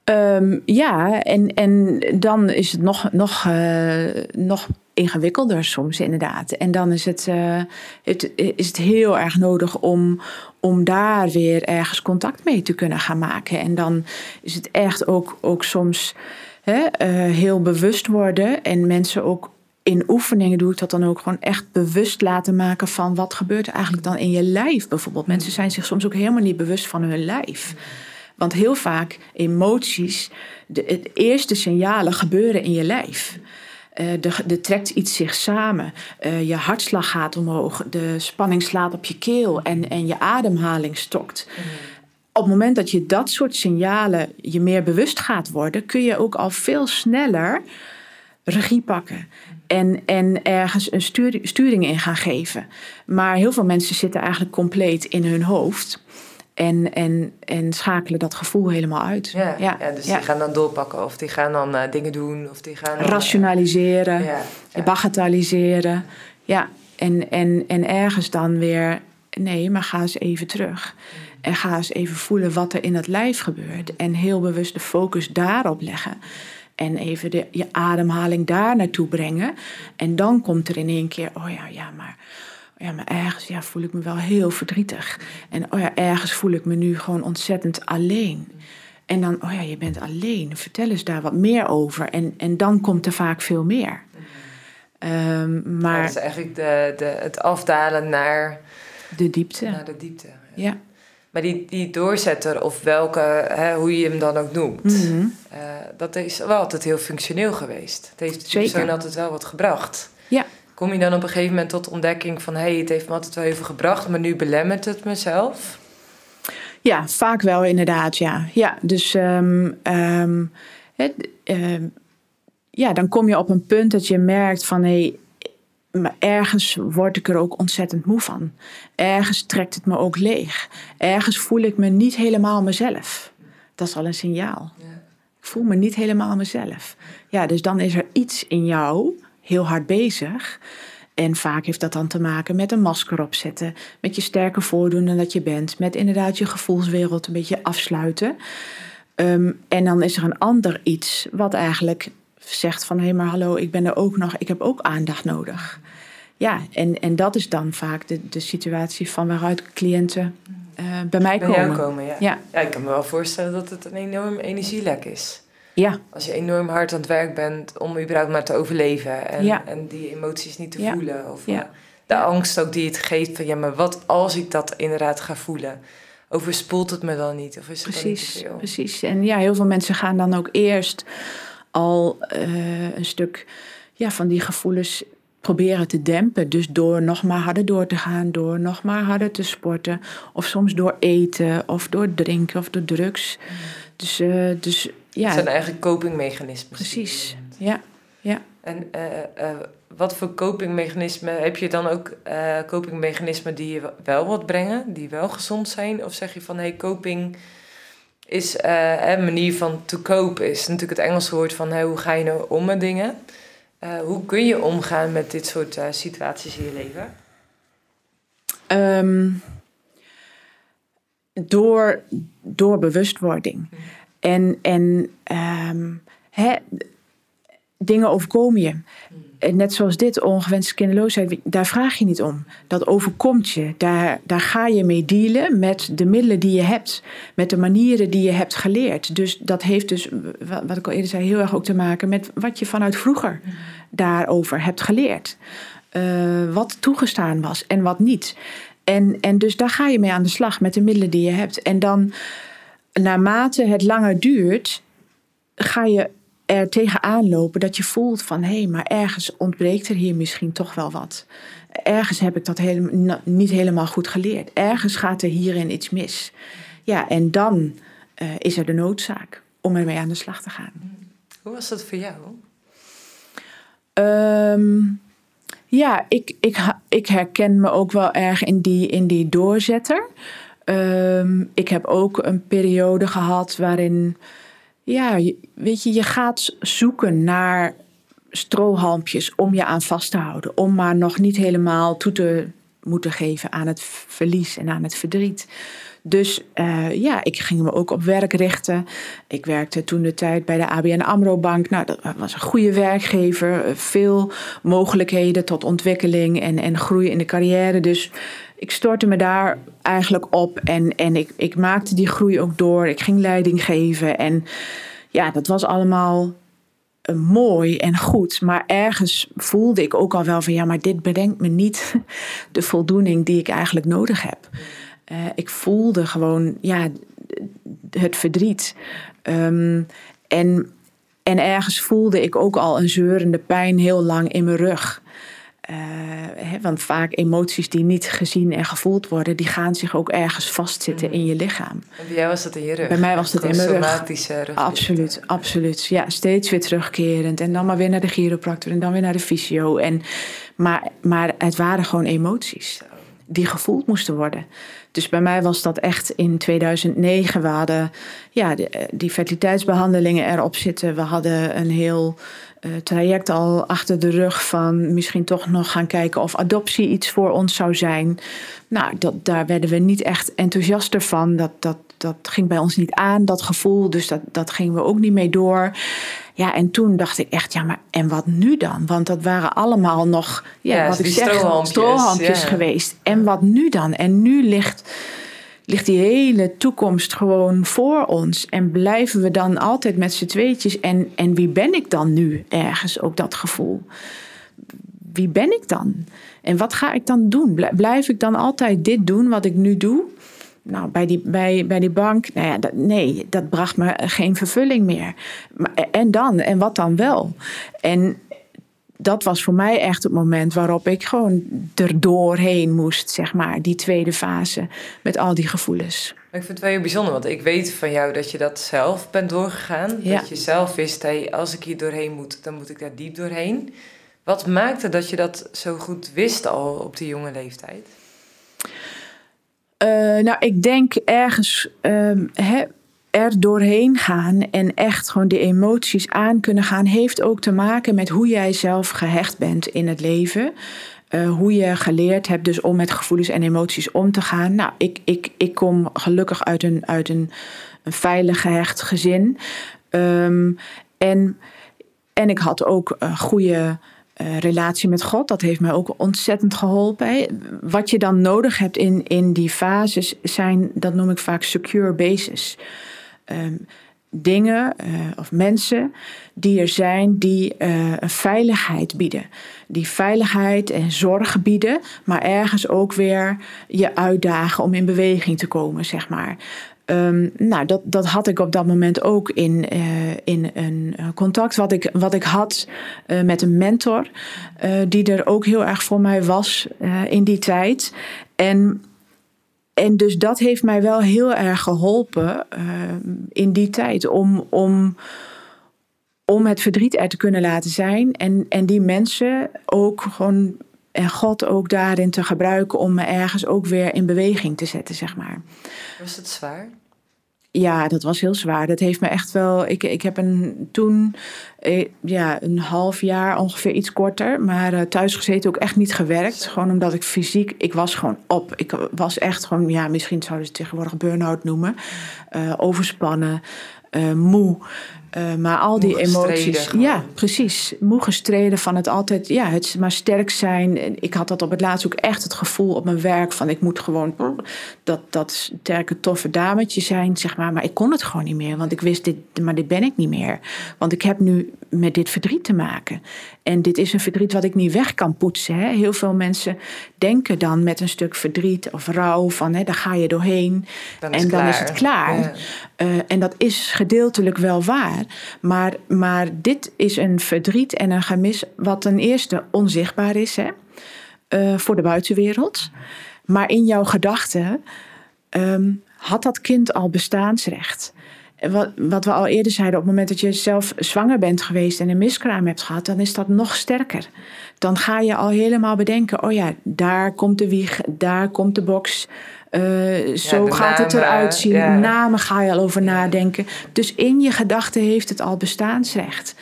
[0.05, 6.53] Um, ja, en, en dan is het nog, nog, uh, nog ingewikkelder soms inderdaad.
[6.53, 7.63] En dan is het, uh,
[8.03, 10.21] het, is het heel erg nodig om,
[10.61, 13.61] om daar weer ergens contact mee te kunnen gaan maken.
[13.61, 14.05] En dan
[14.43, 16.15] is het echt ook, ook soms
[16.63, 19.51] hè, uh, heel bewust worden en mensen ook
[19.83, 23.67] in oefeningen doe ik dat dan ook gewoon echt bewust laten maken van wat gebeurt
[23.67, 25.27] er eigenlijk dan in je lijf bijvoorbeeld.
[25.27, 27.75] Mensen zijn zich soms ook helemaal niet bewust van hun lijf.
[28.35, 30.31] Want heel vaak emoties,
[30.67, 33.39] de eerste signalen gebeuren in je lijf.
[34.01, 35.93] Uh, er, trekt iets zich samen.
[36.27, 37.85] Uh, je hartslag gaat omhoog.
[37.91, 41.49] De spanning slaat op je keel en, en je ademhaling stokt.
[41.57, 41.65] Mm.
[42.33, 46.17] Op het moment dat je dat soort signalen je meer bewust gaat worden, kun je
[46.17, 47.63] ook al veel sneller
[48.45, 49.29] regie pakken.
[49.67, 52.67] En, en ergens een sturing, sturing in gaan geven.
[53.07, 56.03] Maar heel veel mensen zitten eigenlijk compleet in hun hoofd.
[56.59, 59.29] En, en, en schakelen dat gevoel helemaal uit.
[59.29, 59.77] Ja, ja.
[59.95, 62.51] dus die gaan dan doorpakken of die gaan dan uh, dingen doen.
[62.51, 66.05] Of die gaan Rationaliseren, ja, bagatelliseren.
[66.45, 70.95] Ja, en, en, en ergens dan weer, nee, maar ga eens even terug.
[71.41, 73.97] En ga eens even voelen wat er in het lijf gebeurt.
[73.97, 76.19] En heel bewust de focus daarop leggen.
[76.75, 79.55] En even de, je ademhaling daar naartoe brengen.
[79.97, 82.17] En dan komt er in één keer, oh ja, ja, maar
[82.79, 85.21] ja, maar ergens ja, voel ik me wel heel verdrietig.
[85.51, 88.53] En oh ja, ergens voel ik me nu gewoon ontzettend alleen.
[89.07, 90.57] En dan, oh ja, je bent alleen.
[90.57, 92.09] Vertel eens daar wat meer over.
[92.09, 94.03] En, en dan komt er vaak veel meer.
[94.99, 98.61] Um, maar, dat is eigenlijk de, de, het afdalen naar
[99.17, 99.65] de diepte.
[99.65, 100.29] Naar de diepte.
[100.55, 100.77] Ja.
[101.31, 105.35] Maar die, die doorzetter, of welke, hè, hoe je hem dan ook noemt, mm -hmm.
[105.53, 105.59] uh,
[105.97, 108.09] dat is wel altijd heel functioneel geweest.
[108.11, 110.11] Het heeft de persoon altijd wel wat gebracht.
[110.29, 110.45] Ja
[110.79, 112.55] kom je dan op een gegeven moment tot ontdekking van...
[112.55, 115.79] hé, hey, het heeft me altijd wel even gebracht, maar nu belemmert het mezelf?
[116.81, 118.47] Ja, vaak wel inderdaad, ja.
[118.55, 120.53] Ja, dus um, um,
[120.95, 121.93] het, um,
[122.71, 124.85] ja, dan kom je op een punt dat je merkt van...
[124.85, 125.15] hé,
[125.91, 128.53] hey, ergens word ik er ook ontzettend moe van.
[128.95, 130.69] Ergens trekt het me ook leeg.
[130.97, 133.33] Ergens voel ik me niet helemaal mezelf.
[133.75, 134.73] Dat is al een signaal.
[134.77, 134.85] Ja.
[135.39, 136.97] Ik voel me niet helemaal mezelf.
[137.29, 140.61] Ja, dus dan is er iets in jou heel hard bezig.
[141.15, 145.05] En vaak heeft dat dan te maken met een masker opzetten, met je sterker voordoen
[145.05, 148.37] dan dat je bent, met inderdaad je gevoelswereld een beetje afsluiten.
[149.15, 153.27] Ehm, en dan is er een ander iets wat eigenlijk zegt van hé hey, maar
[153.27, 155.81] hallo, ik ben er ook nog, ik heb ook aandacht nodig.
[156.37, 160.37] Ja, en, en dat is dan vaak de, de situatie van waaruit cliënten
[160.81, 161.77] uh, bij mij bij komen.
[161.77, 162.17] komen ja.
[162.21, 162.39] Ja.
[162.53, 165.43] ja, ik kan me wel voorstellen dat het een enorm energielek is.
[165.81, 165.99] Ja.
[166.11, 169.63] Als je enorm hard aan het werk bent om überhaupt maar te overleven en, ja.
[169.67, 170.93] en die emoties niet te ja.
[170.93, 171.33] voelen.
[171.33, 171.71] Of Ja.
[172.07, 175.37] de angst ook die het geeft van ja, maar wat als ik dat inderdaad ga
[175.37, 175.81] voelen?
[176.29, 177.59] Overspoelt het me dan niet?
[177.59, 178.57] Of is het dan niet Precies, veel?
[178.57, 179.03] precies.
[179.03, 181.05] En ja, heel veel mensen gaan dan ook eerst
[181.71, 183.47] al eh, een stuk
[183.93, 185.05] ja, van die gevoelens
[185.41, 186.49] proberen te dempen.
[186.49, 190.01] Dus door nog maar harder door te gaan, door nog maar harder te sporten.
[190.33, 193.39] Of soms door eten, of door drinken, of door drugs.
[193.97, 194.89] Dus, eh, dus
[195.19, 196.73] Het ja, zijn eigenlijk copingmechanismen.
[196.73, 197.37] precies.
[197.57, 197.81] Ja,
[198.21, 198.43] ja.
[198.61, 199.57] En eh, eh,
[199.97, 205.09] wat voor copingmechanismen heb je dan ook eh copingmechanismen die je wel wat brengen, die
[205.09, 206.05] wel gezond zijn?
[206.05, 207.37] Of zeg je van hey, coping
[208.27, 212.13] is een manier van to cope is natuurlijk het Engelse woord van hey, hoe ga
[212.13, 213.15] je nou om met dingen?
[214.05, 217.15] Hoe kun je omgaan met dit soort situaties in je leven?
[218.67, 219.31] Ehm,
[221.33, 222.03] door,
[222.43, 223.69] door bewustwording.
[224.29, 225.93] En, en ehm,
[227.79, 228.75] dingen overkomen je.
[229.53, 232.45] Net zoals dit, ongewenste kinderloosheid, daar vraag je niet om.
[232.67, 233.75] Dat overkomt je.
[233.77, 237.03] Daar, daar ga je mee dealen met de middelen die je hebt.
[237.35, 239.17] Met de manieren die je hebt geleerd.
[239.17, 240.09] Dus dat heeft dus,
[240.49, 242.97] wa- wat ik al eerder zei, heel erg ook te maken met wat je vanuit
[242.97, 243.41] vroeger
[243.91, 245.37] daarover hebt geleerd.
[245.89, 248.37] Eh, wat toegestaan was en wat niet.
[248.85, 251.31] En, en dus daar ga je mee aan de slag met de middelen die je
[251.31, 251.63] hebt.
[251.63, 252.13] En dan,
[252.99, 254.83] naarmate het langer duurt,
[255.55, 256.11] ga je
[256.47, 260.53] er tegenaan lopen dat je voelt van hé, hey, maar ergens ontbreekt er hier misschien
[260.53, 261.27] toch wel wat.
[261.83, 264.51] Ergens heb ik dat helemaal, niet helemaal goed geleerd.
[264.53, 266.33] Ergens gaat er hierin iets mis.
[266.83, 267.75] Ja, en dan
[268.15, 270.73] eh, is er de noodzaak om ermee aan de slag te gaan.
[271.43, 272.15] Hoe was dat voor jou?
[273.93, 274.81] Ehm,
[275.67, 276.59] ja, ik, ik,
[276.89, 280.09] ik herken me ook wel erg in die, in die doorzetter.
[280.69, 284.17] Ehm, ik heb ook een periode gehad waarin,
[284.85, 285.19] ja,
[285.55, 287.75] weet je, je gaat zoeken naar
[288.31, 290.57] strohalmpjes om je aan vast te houden.
[290.57, 292.47] Om maar nog niet helemaal toe te
[292.83, 295.49] moeten geven aan het verlies en aan het verdriet.
[296.03, 298.87] Dus eh, ja, ik ging me ook op werk richten.
[299.27, 301.71] Ik werkte toen de tijd bij de ABN AMRO Bank.
[301.71, 303.65] Nou, dat was een goede werkgever.
[303.65, 307.81] eh, Veel mogelijkheden tot ontwikkeling en, en groei in de carrière.
[307.81, 308.11] Dus
[308.59, 310.61] ik stortte me daar eigenlijk op.
[310.65, 312.89] En, en ik, ik maakte die groei ook door.
[312.89, 314.19] Ik ging leiding geven.
[314.19, 314.45] En
[315.11, 316.33] ja, dat was allemaal
[317.03, 318.41] eh, mooi en goed.
[318.41, 321.95] Maar ergens voelde ik ook al wel van ja, maar dit brengt me niet
[322.53, 324.49] de voldoening die ik eigenlijk nodig heb.
[325.05, 326.89] Eh, ik voelde gewoon ja,
[327.91, 328.75] het verdriet.
[329.23, 329.83] Ehm,
[330.29, 330.73] en,
[331.23, 335.03] en ergens voelde ik ook al een zeurende pijn heel lang in mijn rug.
[335.69, 335.77] Eh,
[336.63, 341.13] want vaak emoties die niet gezien en gevoeld worden, die gaan zich ook ergens vastzitten
[341.13, 341.83] in je lichaam.
[341.99, 342.89] En bij jou was dat in je rug?
[342.89, 343.85] Bij mij was dat in mijn rug.
[343.85, 344.57] Somatische rug.
[344.57, 345.87] Absoluut, absoluut.
[345.87, 347.41] Ja, steeds weer terugkerend.
[347.41, 349.77] En dan maar weer naar de chiropractor en dan weer naar de fysio.
[349.77, 350.03] En,
[350.55, 352.83] maar, maar het waren gewoon emoties
[353.31, 354.47] die gevoeld moesten worden.
[354.91, 357.43] Dus bij mij was dat echt in 2009.
[357.43, 357.91] We hadden
[358.31, 360.95] ja, de, die fertiliteitsbehandelingen erop zitten.
[360.95, 362.19] We hadden een heel
[362.83, 367.31] traject al achter de rug van misschien toch nog gaan kijken of adoptie iets voor
[367.31, 368.19] ons zou zijn.
[368.69, 371.37] Nou, dat, daar werden we niet echt enthousiaster van.
[371.37, 373.91] Dat, dat, dat ging bij ons niet aan, dat gevoel.
[373.91, 375.77] Dus dat, dat gingen we ook niet mee door.
[376.35, 378.87] Ja, en toen dacht ik echt, ja, maar en wat nu dan?
[378.87, 382.49] Want dat waren allemaal nog, ja, Ja, wat ik zeg, strohalmpjes, strohalmpjes ja.
[382.49, 382.97] geweest.
[383.03, 383.95] En wat nu dan?
[383.95, 384.91] En nu ligt,
[385.69, 388.47] ligt die hele toekomst gewoon voor ons.
[388.47, 390.81] En blijven we dan altijd met z'n tweetjes?
[390.81, 393.01] En, en wie ben ik dan nu ergens?
[393.01, 393.83] Ook dat gevoel.
[395.13, 395.95] Wie ben ik dan?
[396.43, 397.55] En wat ga ik dan doen?
[397.55, 400.03] Blij- Blijf ik dan altijd dit doen wat ik nu doe?
[400.63, 404.37] Nou, bij die, bij, bij die bank, nou ja, dat, nee, dat bracht me geen
[404.37, 405.15] vervulling meer.
[405.57, 406.39] Maar, en dan?
[406.39, 407.33] En wat dan wel?
[407.81, 408.17] En
[409.01, 411.43] dat was voor mij echt het moment waarop ik gewoon
[411.75, 414.69] er doorheen moest, zeg maar, die tweede fase
[415.03, 416.15] met al die gevoelens.
[416.17, 419.11] Ik vind het wel heel bijzonder, want ik weet van jou dat je dat zelf
[419.11, 419.99] bent doorgegaan.
[420.03, 420.19] Ja.
[420.19, 423.15] Dat je zelf wist, hey, als ik hier doorheen moet, dan moet ik daar diep
[423.15, 423.75] doorheen.
[424.25, 427.87] Wat maakte dat je dat zo goed wist al op die jonge leeftijd?
[429.85, 429.89] Uh,
[430.25, 432.31] nou, ik denk ergens, um,
[433.19, 437.95] er doorheen gaan en echt gewoon de emoties aan kunnen gaan, heeft ook te maken
[437.95, 440.53] met hoe jij zelf gehecht bent in het leven.
[441.11, 444.55] Uh, hoe je geleerd hebt dus om met gevoelens en emoties om te gaan.
[444.55, 447.31] Nou, ik, ik, ik kom gelukkig uit een, uit een,
[447.83, 449.39] een veilig gehecht gezin.
[449.91, 450.59] Um,
[450.99, 451.39] en,
[452.13, 453.79] en ik had ook een goede
[454.23, 455.29] uh, relatie met God.
[455.29, 457.41] Dat heeft mij ook ontzettend geholpen.
[457.61, 461.93] Wat je dan nodig hebt in, in die fases zijn, dat noem ik vaak secure
[461.93, 462.59] bases.
[463.33, 463.67] Um,
[464.11, 465.95] dingen uh, of mensen
[466.35, 469.25] die er zijn die uh, een veiligheid bieden.
[469.67, 473.37] Die veiligheid en zorg bieden, maar ergens ook weer
[473.69, 476.37] je uitdagen om in beweging te komen, zeg maar.
[476.85, 481.57] Um, nou, dat, dat had ik op dat moment ook in, uh, in een contact
[481.57, 482.69] wat ik, wat ik had
[483.25, 484.11] met een mentor,
[484.89, 486.69] die er ook heel erg voor mij was
[487.09, 487.95] in die tijd.
[488.37, 488.83] En
[489.79, 492.63] en dus dat heeft mij wel heel erg geholpen uh,
[493.29, 494.97] in die tijd om, om,
[496.25, 498.13] om het verdriet er te kunnen laten zijn.
[498.13, 500.57] En, en die mensen ook gewoon
[500.93, 504.95] en God ook daarin te gebruiken om me ergens ook weer in beweging te zetten,
[504.95, 505.43] zeg maar.
[506.01, 506.69] Was het zwaar?
[507.51, 508.67] Ja, dat was heel zwaar.
[508.67, 509.67] Dat heeft me echt wel.
[509.67, 511.15] Ik, ik heb een, toen
[511.59, 515.95] eh, ja, een half jaar, ongeveer iets korter, maar uh, thuis gezeten ook echt niet
[515.95, 516.47] gewerkt.
[516.47, 518.53] Gewoon omdat ik fysiek, ik was gewoon op.
[518.57, 521.77] Ik was echt gewoon, ja, misschien zouden ze tegenwoordig burn-out noemen.
[522.37, 523.43] Uh, overspannen,
[524.15, 524.57] moe.
[525.17, 526.71] Uh, maar al die emoties.
[526.79, 527.75] Ja, precies.
[527.81, 531.03] Moe gestreden van het altijd, ja, het maar sterk zijn.
[531.03, 533.61] Ik had dat op het laatst ook echt het gevoel op mijn werk van ik
[533.61, 534.15] moet gewoon
[534.85, 537.53] dat, dat sterke, toffe dametje zijn, zeg maar.
[537.53, 539.93] Maar ik kon het gewoon niet meer, want ik wist dit, maar dit ben ik
[539.97, 540.39] niet meer.
[540.79, 543.03] Want ik heb nu met dit verdriet te maken.
[543.43, 545.55] En dit is een verdriet wat ik niet weg kan poetsen.
[545.55, 545.69] Hè.
[545.69, 546.59] Heel veel mensen
[546.99, 550.67] denken dan met een stuk verdriet of rouw van hè, daar ga je doorheen
[551.01, 552.33] en dan is het klaar.
[552.77, 554.98] Uh, en dat is gedeeltelijk wel waar.
[555.41, 560.49] Maar, maar dit is een verdriet en een gemis wat ten eerste onzichtbaar is hè,
[561.29, 562.71] uh, voor de buitenwereld.
[563.25, 564.65] Maar in jouw gedachten
[565.31, 567.93] um, had dat kind al bestaansrecht.
[568.51, 571.81] Wat, wat we al eerder zeiden, op het moment dat je zelf zwanger bent geweest
[571.81, 574.09] en een miskraam hebt gehad, dan is dat nog sterker.
[574.59, 578.63] Dan ga je al helemaal bedenken: oh ja, daar komt de wieg, daar komt de
[578.63, 579.09] box.
[579.51, 581.53] Uh, zo gaat het eruit zien.
[581.53, 581.79] Ja.
[581.79, 583.47] Namen ga je al over nadenken.
[583.73, 586.35] Dus in je gedachten heeft het al bestaansrecht.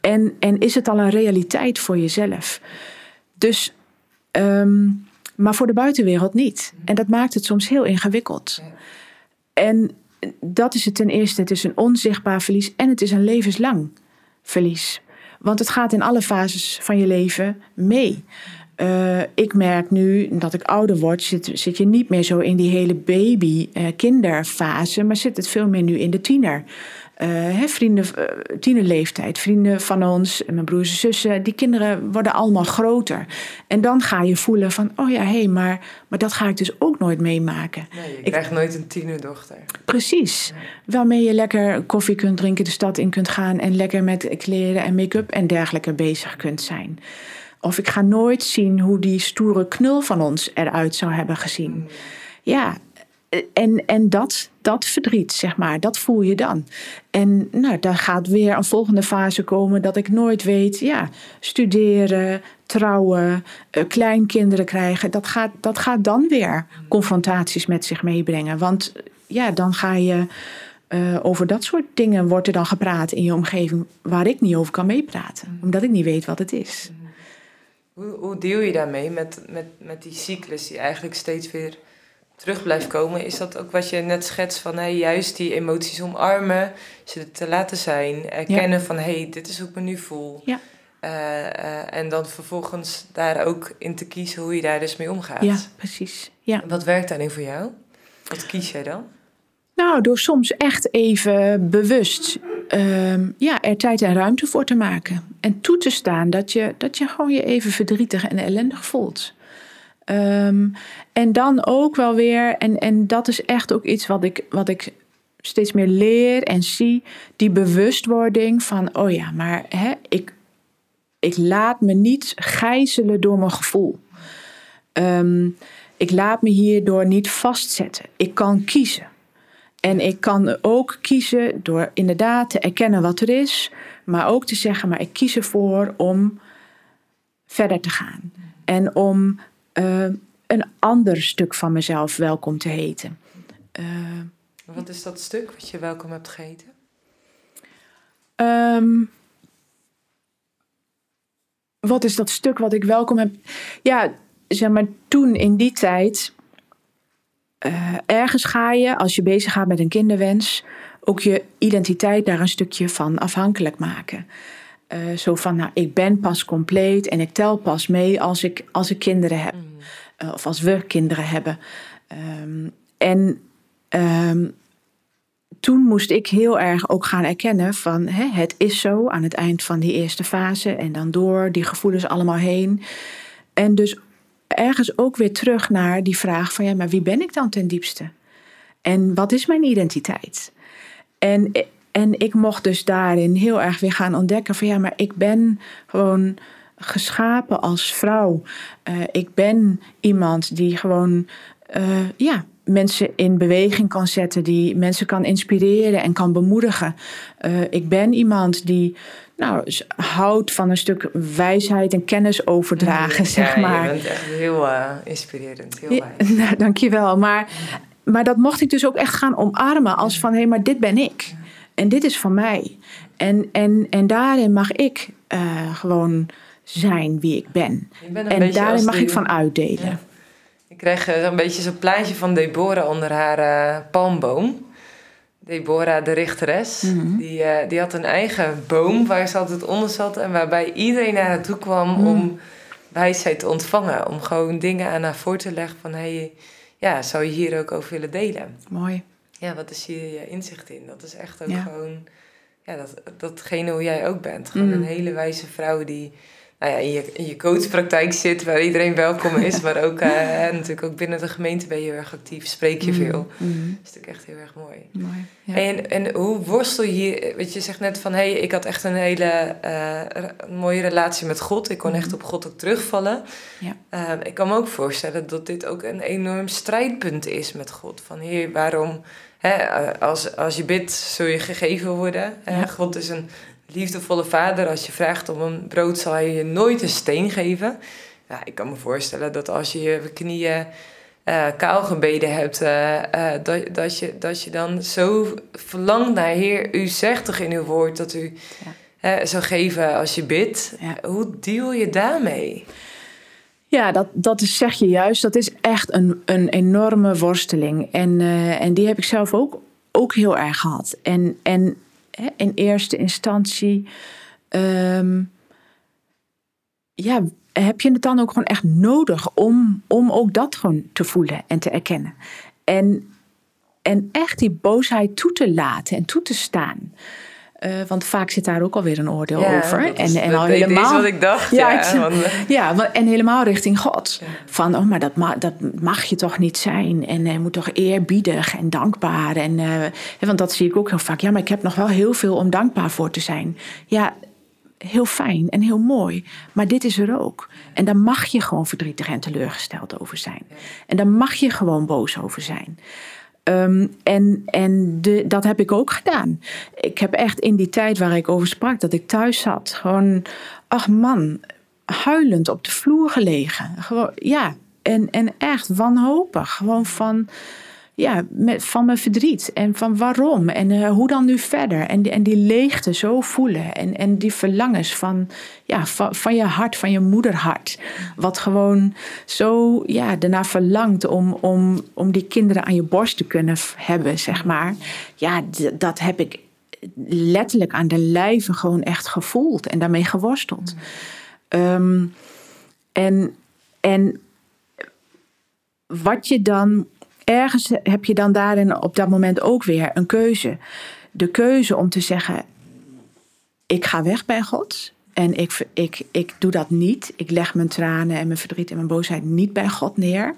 [0.00, 2.60] En, en is het al een realiteit voor jezelf.
[3.34, 3.74] Dus,
[4.32, 6.72] um, maar voor de buitenwereld niet.
[6.84, 8.62] En dat maakt het soms heel ingewikkeld.
[9.52, 9.90] En
[10.40, 11.40] dat is het ten eerste.
[11.40, 13.88] Het is een onzichtbaar verlies en het is een levenslang
[14.42, 15.00] verlies.
[15.38, 18.24] Want het gaat in alle fases van je leven mee.
[18.82, 22.56] Uh, ik merk nu dat ik ouder word, zit, zit je niet meer zo in
[22.56, 26.64] die hele baby-kinderfase, uh, maar zit het veel meer nu in de tiener.
[27.22, 28.04] Uh, hè, vrienden,
[28.60, 33.26] tienerleeftijd, vrienden van ons, mijn broers en zussen, die kinderen worden allemaal groter.
[33.66, 36.56] En dan ga je voelen van, oh ja, hé, hey, maar, maar dat ga ik
[36.56, 37.88] dus ook nooit meemaken.
[37.94, 39.56] Nee, je krijgt nooit een tienerdochter.
[39.84, 40.52] Precies.
[40.86, 44.84] Waarmee je lekker koffie kunt drinken, de stad in kunt gaan en lekker met kleren
[44.84, 46.98] en make-up en dergelijke bezig kunt zijn.
[47.64, 51.72] Of ik ga nooit zien hoe die stoere knul van ons eruit zou hebben gezien.
[51.72, 51.86] Mm.
[52.42, 52.76] Ja,
[53.52, 56.66] en, en dat, dat verdriet, zeg maar, dat voel je dan.
[57.10, 61.08] En nou, daar gaat weer een volgende fase komen dat ik nooit weet, ja,
[61.40, 68.58] studeren, trouwen, uh, kleinkinderen krijgen, dat gaat, dat gaat dan weer confrontaties met zich meebrengen.
[68.58, 68.92] Want
[69.26, 70.26] ja, dan ga je
[70.88, 74.54] uh, over dat soort dingen wordt er dan gepraat in je omgeving waar ik niet
[74.54, 75.58] over kan meepraten, mm.
[75.62, 76.90] omdat ik niet weet wat het is.
[77.92, 81.78] Hoe, hoe deel je daarmee met, met, met die cyclus die eigenlijk steeds weer
[82.36, 83.24] terug blijft komen?
[83.24, 86.72] Is dat ook wat je net schetst van hey, juist die emoties omarmen,
[87.04, 90.42] ze te laten zijn, erkennen van hé, hey, dit is hoe ik me nu voel.
[90.44, 90.60] Ja.
[91.04, 95.10] Uh, uh, en dan vervolgens daar ook in te kiezen hoe je daar dus mee
[95.10, 95.42] omgaat.
[95.42, 96.30] Ja, precies.
[96.40, 96.62] Ja.
[96.66, 97.70] Wat werkt daarin voor jou?
[98.28, 99.06] Wat kies jij dan?
[99.74, 102.38] Nou, door soms echt even bewust
[102.74, 105.24] uh, ja, er tijd en ruimte voor te maken.
[105.40, 109.32] En toe te staan dat je, dat je gewoon je even verdrietig en ellendig voelt.
[110.04, 110.72] Um,
[111.12, 114.68] en dan ook wel weer, en, en dat is echt ook iets wat ik, wat
[114.68, 114.92] ik
[115.38, 117.02] steeds meer leer en zie,
[117.36, 120.32] die bewustwording van, oh ja, maar hè, ik,
[121.18, 123.98] ik laat me niet gijzelen door mijn gevoel.
[124.92, 125.56] Um,
[125.96, 128.04] ik laat me hierdoor niet vastzetten.
[128.16, 129.11] Ik kan kiezen.
[129.82, 133.70] En ik kan ook kiezen door inderdaad te erkennen wat er is,
[134.04, 136.40] maar ook te zeggen, maar ik kies ervoor om
[137.46, 138.32] verder te gaan.
[138.64, 139.40] En om
[139.74, 140.04] uh,
[140.46, 143.18] een ander stuk van mezelf welkom te heten.
[143.80, 143.86] Uh,
[144.64, 146.66] Wat is dat stuk wat je welkom hebt gegeten?
[148.34, 149.04] Ehm,
[151.80, 153.34] wat is dat stuk wat ik welkom heb?
[153.82, 154.14] Ja,
[154.48, 156.32] zeg maar, toen in die tijd.
[157.62, 160.64] Eh, ergens ga je, als je bezig gaat met een kinderwens,
[161.00, 164.26] ook je identiteit daar een stukje van afhankelijk maken.
[164.86, 168.64] Eh, zo van, nou, ik ben pas compleet en ik tel pas mee als ik,
[168.72, 169.54] als ik kinderen heb.
[170.16, 171.58] Eh, of als we kinderen hebben.
[172.06, 173.40] Ehm, en
[173.88, 174.48] ehm,
[175.60, 179.34] toen moest ik heel erg ook gaan erkennen van hè, het is zo aan het
[179.34, 182.82] eind van die eerste fase en dan door die gevoelens allemaal heen.
[183.54, 183.96] En dus
[184.54, 187.66] ergens ook weer terug naar die vraag van ja, maar wie ben ik dan ten
[187.66, 188.10] diepste?
[188.80, 190.52] En wat is mijn identiteit?
[191.18, 191.52] En,
[191.90, 195.60] en ik mocht dus daarin heel erg weer gaan ontdekken van ja, maar ik ben
[195.86, 196.36] gewoon
[196.76, 198.42] geschapen als vrouw.
[198.82, 201.26] Eh, ik ben iemand die gewoon
[201.66, 206.94] eh, ja, mensen in beweging kan zetten, die mensen kan inspireren en kan bemoedigen.
[207.38, 208.96] Eh, ik ben iemand die
[209.36, 213.84] nou, s- houdt van een stuk wijsheid en kennis overdragen, zeg ja, maar.
[213.84, 216.30] Je bent echt heel eh, inspirerend, heel Ja, wijs.
[216.38, 217.18] nou, dankjewel.
[217.18, 217.48] Maar,
[218.04, 220.30] maar dat mocht ik dus ook echt gaan omarmen als van...
[220.32, 221.34] hé, hey, maar dit ben ik.
[221.74, 222.76] En dit is van mij.
[223.16, 226.26] En, en, en daarin mag ik eh, gewoon
[226.62, 227.90] zijn wie ik ben.
[228.28, 229.86] En daarin mag die- ik van uitdelen.
[229.86, 229.98] Ja.
[230.68, 234.66] Ik kreeg een beetje zo'n plaatje van Deborah onder haar eh, palmboom.
[235.44, 237.16] Deborah, de richteres, Mhm.
[237.16, 240.16] die, eh, die had een eigen boom waar ze altijd onder zat.
[240.16, 242.06] En waarbij iedereen naar haar toe kwam Mhm.
[242.06, 242.38] om
[242.88, 244.08] wijsheid te ontvangen.
[244.08, 245.92] Om gewoon dingen aan haar voor te leggen van...
[245.94, 246.32] Hey,
[246.76, 248.56] ja, zou je hier ook over willen delen?
[248.68, 249.02] Mooi.
[249.38, 250.82] Ja, wat is hier je inzicht in?
[250.86, 251.62] Dat is echt ook Ja.
[251.62, 252.06] gewoon...
[252.64, 254.50] Ja, dat, datgene hoe jij ook bent.
[254.50, 254.72] Gewoon Mm.
[254.72, 256.12] een hele wijze vrouw die
[256.62, 258.44] nou ja, in, je, in je coachpraktijk zit...
[258.44, 259.60] waar iedereen welkom is.
[259.66, 260.10] maar ook eh,
[260.52, 262.46] natuurlijk ook binnen de gemeente ben je heel erg actief.
[262.46, 263.26] Spreek je veel.
[263.36, 263.50] Mhm.
[263.50, 264.76] Dat is natuurlijk echt heel erg mooi.
[264.92, 265.26] Mooi.
[265.42, 265.54] Ja.
[265.54, 267.36] En, en hoe worstel je hier?
[267.36, 268.12] Weet je, zegt net van...
[268.12, 271.70] hé, hey, ik had echt een hele eh, mooie relatie met God.
[271.70, 273.22] Ik kon echt op God ook terugvallen.
[273.58, 273.76] Ja.
[273.88, 278.02] Ehm, ik kan me ook voorstellen dat dit ook een enorm strijdpunt is met God.
[278.06, 279.00] Van heer, waarom...
[279.38, 282.34] Hè, eh, als, als je bidt, zul je gegeven worden.
[282.46, 282.66] Ja.
[282.66, 283.28] God is een
[283.74, 284.68] liefdevolle vader.
[284.68, 287.78] Als je vraagt om een brood, zal hij je nooit een steen geven.
[288.28, 290.66] Ja, ik kan me voorstellen dat als je je knieën
[291.24, 296.34] eh, kaal gebeden hebt, eh, eh, dat, dat, je, dat je dan zo verlangt naar
[296.34, 298.32] Heer, u zegt toch in uw woord dat u
[299.22, 300.74] zou geven als je bidt.
[300.80, 301.08] Ja.
[301.08, 302.64] Hoe deal je daarmee?
[303.66, 305.22] Ja, dat, dat is, zeg je juist.
[305.22, 307.88] Dat is echt een, een enorme worsteling.
[307.92, 308.20] En,
[308.60, 309.60] en die heb ik zelf ook,
[309.92, 310.96] ook heel erg gehad.
[311.02, 311.76] En, en
[312.36, 313.88] in eerste instantie...
[314.48, 315.22] ehm,
[316.94, 321.04] ja, heb je het dan ook gewoon echt nodig om, om ook dat gewoon te
[321.04, 322.14] voelen en te erkennen.
[322.64, 323.12] En,
[323.82, 326.92] en echt die boosheid toe te laten en toe te staan.
[327.62, 329.94] Eh, want vaak zit daar ook alweer een oordeel over.
[329.94, 330.92] en, en dat al helemaal.
[330.96, 331.50] wat ik dacht.
[331.50, 334.22] Ja, Ja, ik- want, eh, ja, wa- en helemaal richting God.
[334.46, 337.06] Van, oh, maar dat, ma dat mag je toch niet zijn.
[337.06, 339.36] En je moet toch eerbiedig en dankbaar.
[339.36, 339.66] En, eh,
[340.20, 341.20] want dat zie ik ook heel vaak.
[341.20, 343.56] Ja, maar ik heb nog wel heel veel om dankbaar voor te zijn.
[343.86, 344.14] Ja,
[344.78, 346.24] heel fijn en heel mooi.
[346.52, 347.48] Maar dit is er ook.
[347.74, 350.42] En daar mag je gewoon verdrietig en teleurgesteld over zijn.
[350.86, 352.78] En daar mag je gewoon boos over zijn.
[353.42, 356.40] Ehm, en en de, dat heb ik ook gedaan.
[356.80, 360.22] Ik heb echt in die tijd waar ik over sprak, dat ik thuis zat, gewoon,
[360.68, 361.40] ach man,
[361.84, 363.74] huilend op de vloer gelegen.
[363.78, 366.50] Gewoon, ja, en, en echt wanhopig.
[366.50, 367.28] Gewoon van,
[367.94, 368.24] ja,
[368.56, 371.80] van mijn verdriet en van waarom en eh, hoe dan nu verder.
[371.80, 375.28] En, en die leegte zo voelen en, en die verlangens van,
[375.64, 377.78] ja, van, van je hart, van je moederhart.
[378.16, 378.94] Wat gewoon
[379.26, 384.18] zo ja, daarna verlangt om, om, om die kinderen aan je borst te kunnen hebben,
[384.18, 384.74] zeg maar.
[385.14, 385.42] Ja,
[385.74, 386.38] dat heb ik
[387.08, 390.74] letterlijk aan de lijve gewoon echt gevoeld en daarmee geworsteld.
[391.48, 392.04] Ehm,
[392.92, 393.34] en,
[393.80, 394.20] en
[395.86, 396.86] wat je dan
[397.32, 400.56] ergens heb je dan daarin op dat moment ook weer een keuze.
[401.10, 402.44] De keuze om te zeggen:
[403.66, 404.92] ik ga weg bij God.
[405.12, 407.12] En ik, ik, ik doe dat niet.
[407.16, 410.34] Ik leg mijn tranen en mijn verdriet en mijn boosheid niet bij God neer.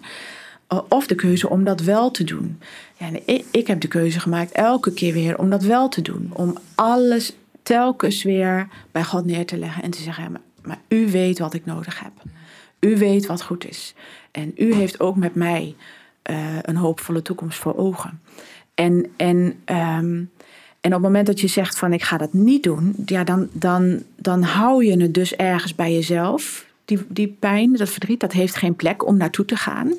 [0.88, 2.60] Of de keuze om dat wel te doen.
[2.96, 3.08] Ja,
[3.50, 6.30] ik, heb de keuze gemaakt elke keer weer om dat wel te doen.
[6.32, 11.38] Om alles telkens weer bij God neer te leggen en te zeggen: maar u weet
[11.38, 12.12] wat ik nodig heb.
[12.80, 13.94] U weet wat goed is.
[14.30, 15.74] En u heeft ook met mij
[16.24, 18.20] eh, een hoopvolle toekomst voor ogen.
[18.74, 20.22] En, en, ehm,
[20.80, 23.48] en op het moment dat je zegt van ik ga dat niet doen, ja, dan,
[23.52, 26.66] dan, dan hou je het dus ergens bij jezelf.
[26.84, 29.92] Die, die pijn, dat verdriet, dat heeft geen plek om naartoe te gaan.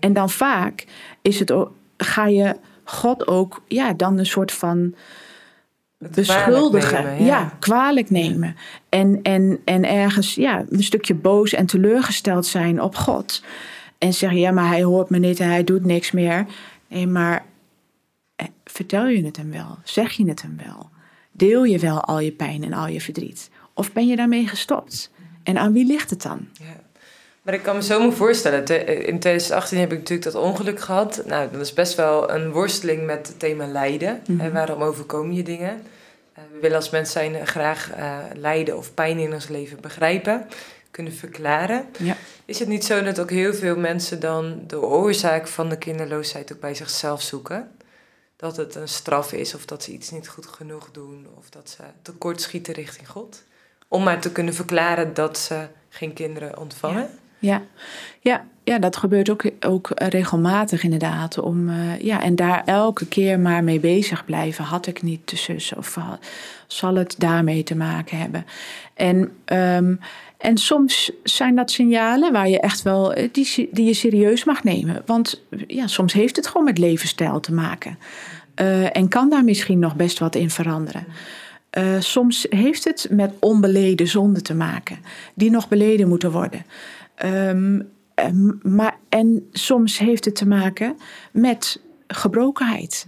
[0.00, 0.86] En dan vaak
[1.22, 1.54] is het,
[1.96, 4.94] ga je God ook ja, dan een soort van
[5.98, 6.88] beschuldigen.
[6.88, 7.52] kwalijk nemen, ja.
[7.58, 8.56] kwalijk nemen.
[8.88, 13.42] En, en, en ergens ja, een stukje boos en teleurgesteld zijn op God.
[13.98, 16.46] En zeggen, ja, maar hij hoort me niet en hij doet niks meer.
[16.88, 17.44] Nee, maar
[18.36, 19.78] eh, vertel je het hem wel?
[19.84, 20.88] Zeg je het hem wel?
[21.32, 23.50] Deel je wel al je pijn en al je verdriet?
[23.74, 25.10] Of ben je daarmee gestopt?
[25.42, 26.48] En aan wie ligt het dan?
[26.52, 26.64] Ja.
[27.42, 30.80] Maar ik kan me zo me voorstellen, te- in 2018 heb ik natuurlijk dat ongeluk
[30.80, 31.22] gehad.
[31.26, 34.20] Nou, dat is best wel een worsteling met het thema lijden.
[34.26, 34.40] Mhm.
[34.40, 35.82] En waarom overkom je dingen?
[36.32, 39.80] Eh, we willen als mens zijn eh, graag eh, lijden of pijn in ons leven
[39.80, 40.46] begrijpen,
[40.96, 41.86] kunnen verklaren.
[41.98, 42.16] Ja.
[42.44, 46.52] Is het niet zo dat ook heel veel mensen dan de oorzaak van de kinderloosheid
[46.52, 47.70] ook bij zichzelf zoeken?
[48.36, 51.70] Dat het een straf is of dat ze iets niet goed genoeg doen of dat
[51.70, 53.42] ze tekortschieten richting God?
[53.88, 57.10] Om maar te kunnen verklaren dat ze geen kinderen ontvangen?
[57.38, 57.62] Ja,
[58.20, 61.38] ja, ja dat gebeurt ook, ook regelmatig inderdaad.
[61.38, 64.64] Om, eh, ja, en daar elke keer maar mee bezig blijven.
[64.64, 65.98] Had ik niet de zus of
[66.66, 68.46] zal het daarmee te maken hebben?
[68.94, 69.94] En, ehm,
[70.38, 74.64] en soms zijn dat signalen waar je echt wel, eh, die, die je serieus mag
[74.64, 75.02] nemen.
[75.06, 77.98] Want ja, soms heeft het gewoon met levensstijl te maken.
[78.54, 81.06] Eh, en kan daar misschien nog best wat in veranderen.
[81.70, 84.98] Eh, soms heeft het met onbeleden zonden te maken,
[85.34, 86.66] die nog beleden moeten worden.
[87.14, 87.80] Ehm,
[88.62, 90.96] maar, en soms heeft het te maken
[91.32, 93.06] met gebrokenheid.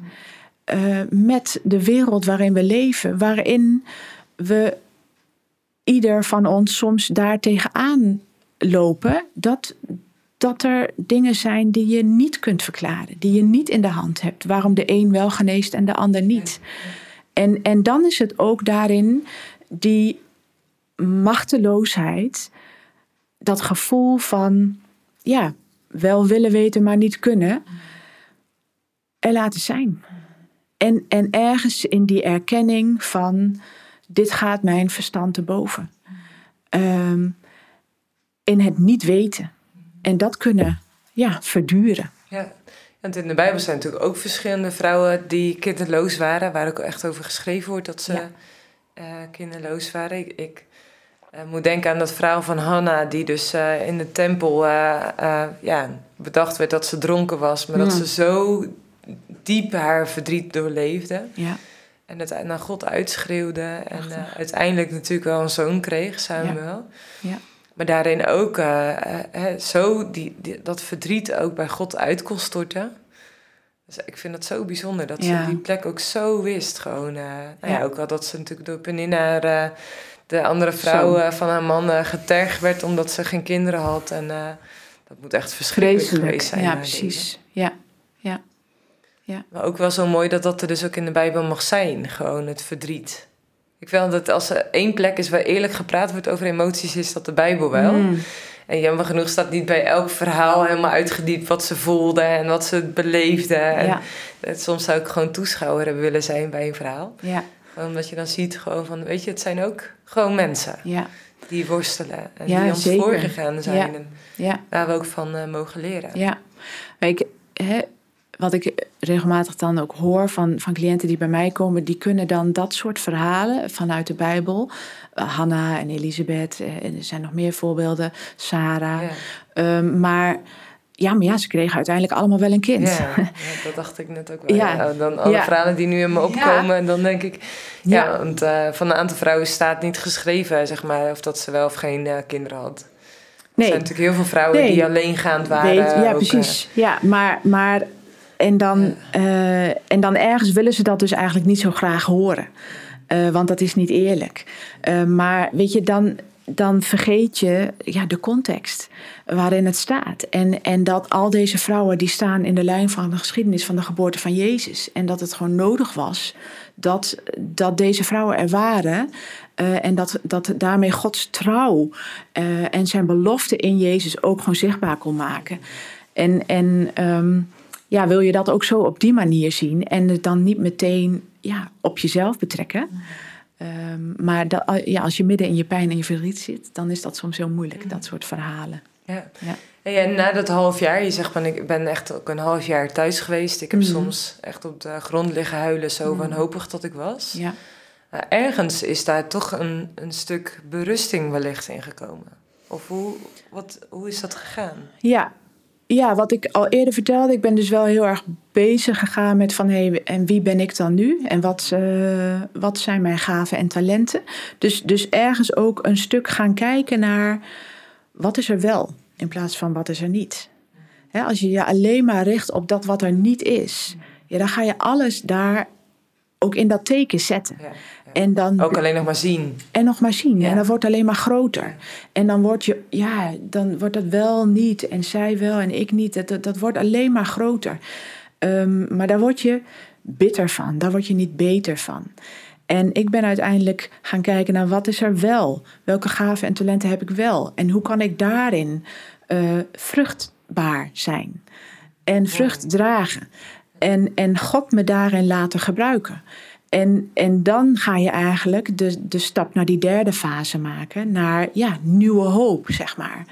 [0.65, 3.85] Eh, met de wereld waarin we leven, waarin
[4.37, 4.77] we
[5.89, 8.21] ieder van ons soms daar tegenaan
[8.59, 9.25] lopen.
[9.35, 9.75] Dat,
[10.39, 14.21] dat er dingen zijn die je niet kunt verklaren, die je niet in de hand
[14.21, 14.45] hebt.
[14.45, 16.61] Waarom de een wel geneest en de ander niet.
[17.33, 19.27] En, en dan is het ook daarin
[19.69, 20.21] die
[20.97, 22.51] machteloosheid,
[23.39, 24.79] dat gevoel van,
[25.23, 25.55] ja,
[25.87, 27.63] wel willen weten, maar niet kunnen,
[29.19, 30.05] er laten zijn.
[30.77, 33.61] En, en ergens in die erkenning van,
[34.11, 35.91] dit gaat mijn verstand te boven.
[36.69, 37.29] Ehm,
[38.45, 39.53] in het niet weten.
[40.03, 40.79] En dat kunnen,
[41.13, 42.11] ja, verduren.
[42.29, 42.53] Ja,
[43.01, 47.05] want in de Bijbel zijn natuurlijk ook verschillende vrouwen die kinderloos waren, waar ook echt
[47.05, 48.31] over geschreven wordt dat ze Ja.
[48.95, 50.19] eh, kinderloos waren.
[50.19, 50.65] Ik, ik
[51.31, 54.67] eh, moet denken aan dat verhaal van Hanna, die dus eh, in de tempel
[55.61, 58.65] ja, bedacht werd dat ze dronken was, maar dat ze zo
[59.43, 61.57] diep haar verdriet doorleefde Ja,
[62.09, 66.87] en het naar God uitschreeuwde en eh, uiteindelijk natuurlijk wel een zoon kreeg, Samuel.
[67.21, 67.39] Ja.
[67.79, 72.39] Maar daarin ook eh, eh, zo die, die, dat verdriet ook bij God uit kon
[72.39, 72.97] storten.
[73.87, 75.43] Dus ik vind dat zo bijzonder dat Ja.
[75.45, 76.79] ze die plek ook zo wist.
[76.79, 77.69] Gewoon, nou ja.
[77.69, 77.83] Ja.
[77.83, 79.71] ook al dat ze natuurlijk door Penina, eh,
[80.27, 84.11] de andere vrouw van haar man, getergd werd omdat ze geen kinderen had.
[84.11, 84.29] En
[85.09, 86.25] dat moet echt verschrikkelijk vreselijk.
[86.25, 86.63] geweest zijn.
[86.63, 87.39] Ja, precies.
[87.51, 87.73] Ja,
[89.33, 89.45] deze.
[89.49, 92.09] Maar ook wel zo mooi dat dat er dus ook in de Bijbel mag zijn.
[92.09, 93.27] Gewoon het verdriet.
[93.79, 97.13] Ik vind dat als er één plek is waar eerlijk gepraat wordt over emoties, is
[97.13, 97.93] dat de Bijbel wel.
[97.93, 98.19] Mm.
[98.67, 102.65] En jammer genoeg staat niet bij elk verhaal helemaal uitgediept wat ze voelde en wat
[102.65, 103.55] ze beleefde.
[103.55, 104.01] En Ja,
[104.55, 107.15] soms zou ik gewoon toeschouwer hebben willen zijn bij een verhaal.
[107.21, 107.45] ja,
[107.77, 111.07] omdat je dan ziet gewoon van, weet je, het zijn ook gewoon mensen ja,
[111.49, 112.31] die worstelen.
[112.37, 113.03] En Ja, die ons zeker.
[113.03, 113.85] voorgegaan zijn Ja.
[113.87, 114.61] en ja.
[114.69, 116.11] waar we ook van eh, mogen leren.
[116.15, 116.39] Ja,
[116.99, 117.23] maar ik,
[118.39, 122.27] wat ik regelmatig dan ook hoor van, van cliënten die bij mij komen, die kunnen
[122.27, 124.71] dan dat soort verhalen vanuit de Bijbel,
[125.15, 129.09] uh, Hanna en Elisabeth, eh, en er zijn nog meer voorbeelden, Sarah, Ja.
[129.53, 130.37] Ehm, maar
[130.93, 132.89] ja, maar ja, ze kregen uiteindelijk allemaal wel een kind.
[132.89, 133.31] Ja, ja,
[133.65, 134.57] dat dacht ik net ook wel.
[134.57, 134.75] Ja.
[134.75, 134.93] Ja.
[134.93, 135.43] dan alle Ja.
[135.45, 137.39] verhalen die nu in me opkomen, en dan denk ik...
[137.83, 141.51] Ja, want eh, van een aantal vrouwen staat niet geschreven, zeg maar, of dat ze
[141.51, 142.81] wel of geen eh, kinderen had.
[142.81, 142.87] Er
[143.55, 144.73] Nee, zijn natuurlijk heel veel vrouwen Nee.
[144.73, 145.75] die alleengaand waren.
[145.75, 146.69] ja, ook, precies.
[146.73, 147.83] Ja, maar, maar
[148.39, 152.47] en, dan, eh, en dan ergens willen ze dat dus eigenlijk niet zo graag horen.
[153.07, 154.45] Eh, want dat is niet eerlijk.
[154.81, 158.89] Eh, maar weet je, dan, dan vergeet je ja, de context
[159.27, 160.23] waarin het staat.
[160.23, 163.77] En, en dat al deze vrouwen die staan in de lijn van de geschiedenis van
[163.77, 164.93] de geboorte van Jezus.
[164.93, 166.35] En dat het gewoon nodig was
[166.75, 169.11] dat, dat deze vrouwen er waren.
[169.83, 171.91] en dat, dat daarmee Gods trouw
[172.71, 175.61] en zijn belofte in Jezus ook gewoon zichtbaar kon maken.
[176.13, 177.41] En, en ehm,
[177.89, 181.29] ja, wil je dat ook zo op die manier zien en het dan niet meteen
[181.41, 182.89] ja, op jezelf betrekken.
[183.57, 186.91] Ehm, maar dat, ja, als je midden in je pijn en je verdriet zit, dan
[186.91, 188.83] is dat soms heel moeilijk, dat soort verhalen.
[189.05, 189.31] Ja.
[189.39, 189.55] Ja.
[189.83, 192.93] En na dat half jaar, je zegt van ik ben echt ook een half jaar
[192.93, 193.61] thuis geweest.
[193.63, 193.91] Ik heb Mhm.
[193.91, 196.19] soms echt op de grond liggen huilen, zo Mhm.
[196.29, 197.33] wanhopig dat ik was.
[197.39, 197.55] Ja.
[198.29, 202.27] Ergens is daar toch een, een stuk berusting wellicht in gekomen.
[202.67, 203.15] Of hoe,
[203.51, 204.77] wat, hoe is dat gegaan?
[204.99, 205.33] Ja,
[205.95, 209.55] ja, wat ik al eerder vertelde, ik ben dus wel heel erg bezig gegaan met
[209.55, 211.21] van hé, hey, en wie ben ik dan nu?
[211.25, 214.21] En wat, uh, wat zijn mijn gaven en talenten?
[214.59, 217.41] Dus, dus ergens ook een stuk gaan kijken naar
[218.11, 220.49] wat is er wel in plaats van wat is er niet.
[221.09, 224.49] He, als je je alleen maar richt op dat wat er niet is, ja, dan
[224.49, 225.69] ga je alles daar
[226.39, 227.57] ook in dat teken zetten.
[227.61, 227.73] Ja.
[228.19, 229.57] En dan, ook alleen nog maar zien.
[229.71, 230.43] En nog maar zien.
[230.43, 231.77] En dan wordt alleen maar groter.
[232.13, 234.89] En dan wordt je, ja, dan wordt het wel niet.
[234.89, 236.29] En zij wel en ik niet.
[236.29, 237.79] Dat, dat, wordt alleen maar groter.
[238.39, 239.61] Um, maar daar word je
[240.01, 240.79] bitter van.
[240.79, 242.03] Daar word je niet beter van.
[242.67, 245.63] En ik ben uiteindelijk gaan kijken naar wat is er wel?
[245.85, 247.53] Welke gaven en talenten heb ik wel?
[247.55, 248.85] En hoe kan ik daarin
[249.29, 249.41] uh,
[249.73, 251.43] vruchtbaar zijn?
[252.05, 253.29] En vrucht dragen.
[253.79, 256.23] En, en God me daarin laten gebruiken.
[256.69, 261.49] En, en dan ga je eigenlijk de, de stap naar die derde fase maken, naar
[261.53, 263.27] ja, nieuwe hoop, zeg maar.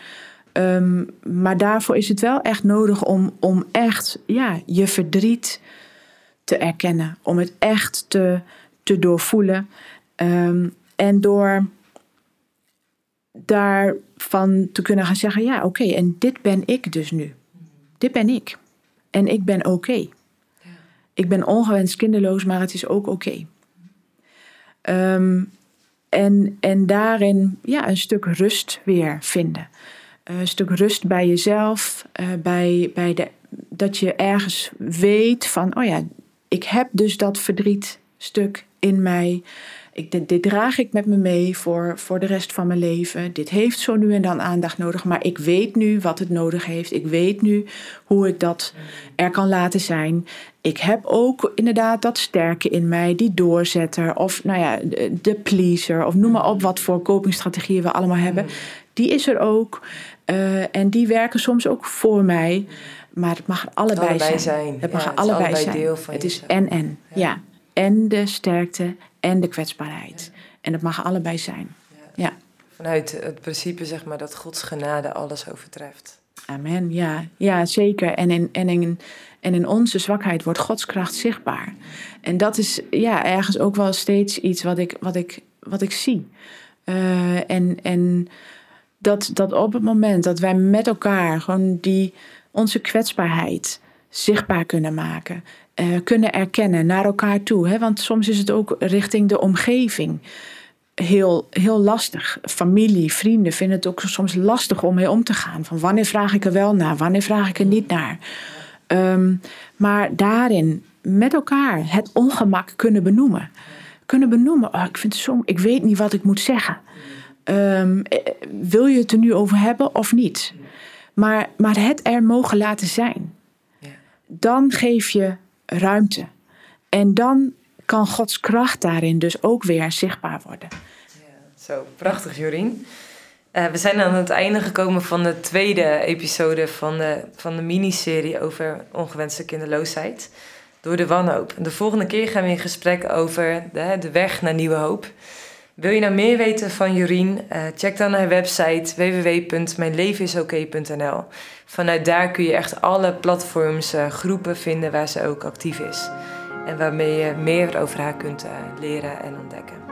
[0.52, 5.60] Um, maar daarvoor is het wel echt nodig om, om echt ja, je verdriet
[6.44, 8.40] te erkennen, om het echt te,
[8.82, 9.68] te doorvoelen.
[10.16, 11.66] Um, en door
[13.32, 17.34] daarvan te kunnen gaan zeggen: ja, oké, en dit ben ik dus nu.
[17.98, 18.58] Dit ben ik.
[19.10, 20.08] En ik ben oké
[21.16, 23.46] ik ben ongewenst kinderloos, maar het is ook oké.
[24.80, 25.42] Ehm,
[26.08, 29.68] en, en daarin ja, een stuk rust weer vinden.
[30.24, 33.28] een stuk rust bij jezelf, uh, bij, bij de,
[33.68, 36.02] dat je ergens weet van, oh ja,
[36.48, 39.42] ik heb dus dat verdrietstuk in mij.
[39.96, 43.32] Ik, dit, dit, draag ik met me mee voor, voor de rest van mijn leven.
[43.32, 46.64] Dit heeft zo nu en dan aandacht nodig, maar ik weet nu wat het nodig
[46.64, 46.92] heeft.
[46.92, 47.64] Ik weet nu
[48.04, 48.74] hoe ik dat
[49.14, 50.26] er kan laten zijn.
[50.60, 54.78] Ik heb ook inderdaad dat sterke in mij, die doorzetter of nou ja,
[55.22, 58.46] de pleaser of noem maar op wat voor copingstrategieën we allemaal hebben.
[58.92, 59.80] Die is er ook
[60.26, 62.66] uh, en die werken soms ook voor mij.
[63.12, 64.76] Maar het mag allebei, allebei zijn.
[64.80, 65.76] Het mag ja, allebei, allebei, zijn.
[65.76, 66.98] Deel van het is en en.
[67.14, 67.20] Ja.
[67.20, 67.40] ja.
[67.72, 68.94] En de sterkte
[69.26, 70.30] en de kwetsbaarheid.
[70.60, 71.74] En dat mag allebei zijn.
[72.14, 72.32] Ja.
[72.68, 76.20] Vanuit het principe zeg maar dat Gods genade alles overtreft.
[76.46, 78.12] Amen, ja, ja zeker.
[78.12, 78.98] En in, en, in,
[79.40, 81.74] en in onze zwakheid wordt Gods kracht zichtbaar.
[82.20, 85.92] En dat is ja, ergens ook wel steeds iets wat ik, wat ik, wat ik
[85.92, 86.28] zie.
[86.84, 88.28] Uh, en en
[88.98, 92.14] dat, dat op het moment dat wij met elkaar gewoon die,
[92.50, 95.44] onze kwetsbaarheid zichtbaar kunnen maken.
[95.80, 97.68] Uh, kunnen erkennen naar elkaar toe.
[97.68, 97.78] Hè?
[97.78, 100.20] Want soms is het ook richting de omgeving
[101.02, 102.38] heel, heel lastig.
[102.42, 105.64] Familie, vrienden vinden het ook soms lastig om mee om te gaan.
[105.64, 108.18] Van wanneer vraag ik er wel naar, wanneer vraag ik er niet naar.
[108.86, 109.40] Um,
[109.76, 113.50] maar daarin met elkaar het ongemak kunnen benoemen.
[114.06, 116.78] Kunnen benoemen, oh, ik, vind het zo, ik weet niet wat ik moet zeggen.
[117.44, 118.02] Um,
[118.60, 120.54] wil je het er nu over hebben of niet?
[121.14, 123.34] Maar, maar het er mogen laten zijn.
[124.26, 125.36] Dan geef je
[125.66, 126.26] ruimte.
[126.88, 127.52] En dan
[127.84, 130.68] kan Gods kracht daarin dus ook weer zichtbaar worden.
[131.58, 132.86] Zo, prachtig Jorien.
[133.52, 137.62] Uh, we zijn aan het einde gekomen van de tweede episode van de, van de
[137.62, 140.30] miniserie over ongewenste kinderloosheid.
[140.80, 141.54] Door de wanhoop.
[141.58, 143.64] De volgende keer gaan we in gesprek over
[144.00, 145.06] de weg naar nieuwe hoop.
[145.76, 147.40] Wil je nou meer weten van Jorien?
[147.52, 151.24] Uh, check dan haar website www.mijnlevenisok.nl.
[151.64, 156.10] Vanuit daar kun je echt alle platforms, uh, groepen vinden waar ze ook actief is.
[156.66, 158.46] En waarmee je meer over haar kunt
[158.80, 159.85] leren en ontdekken.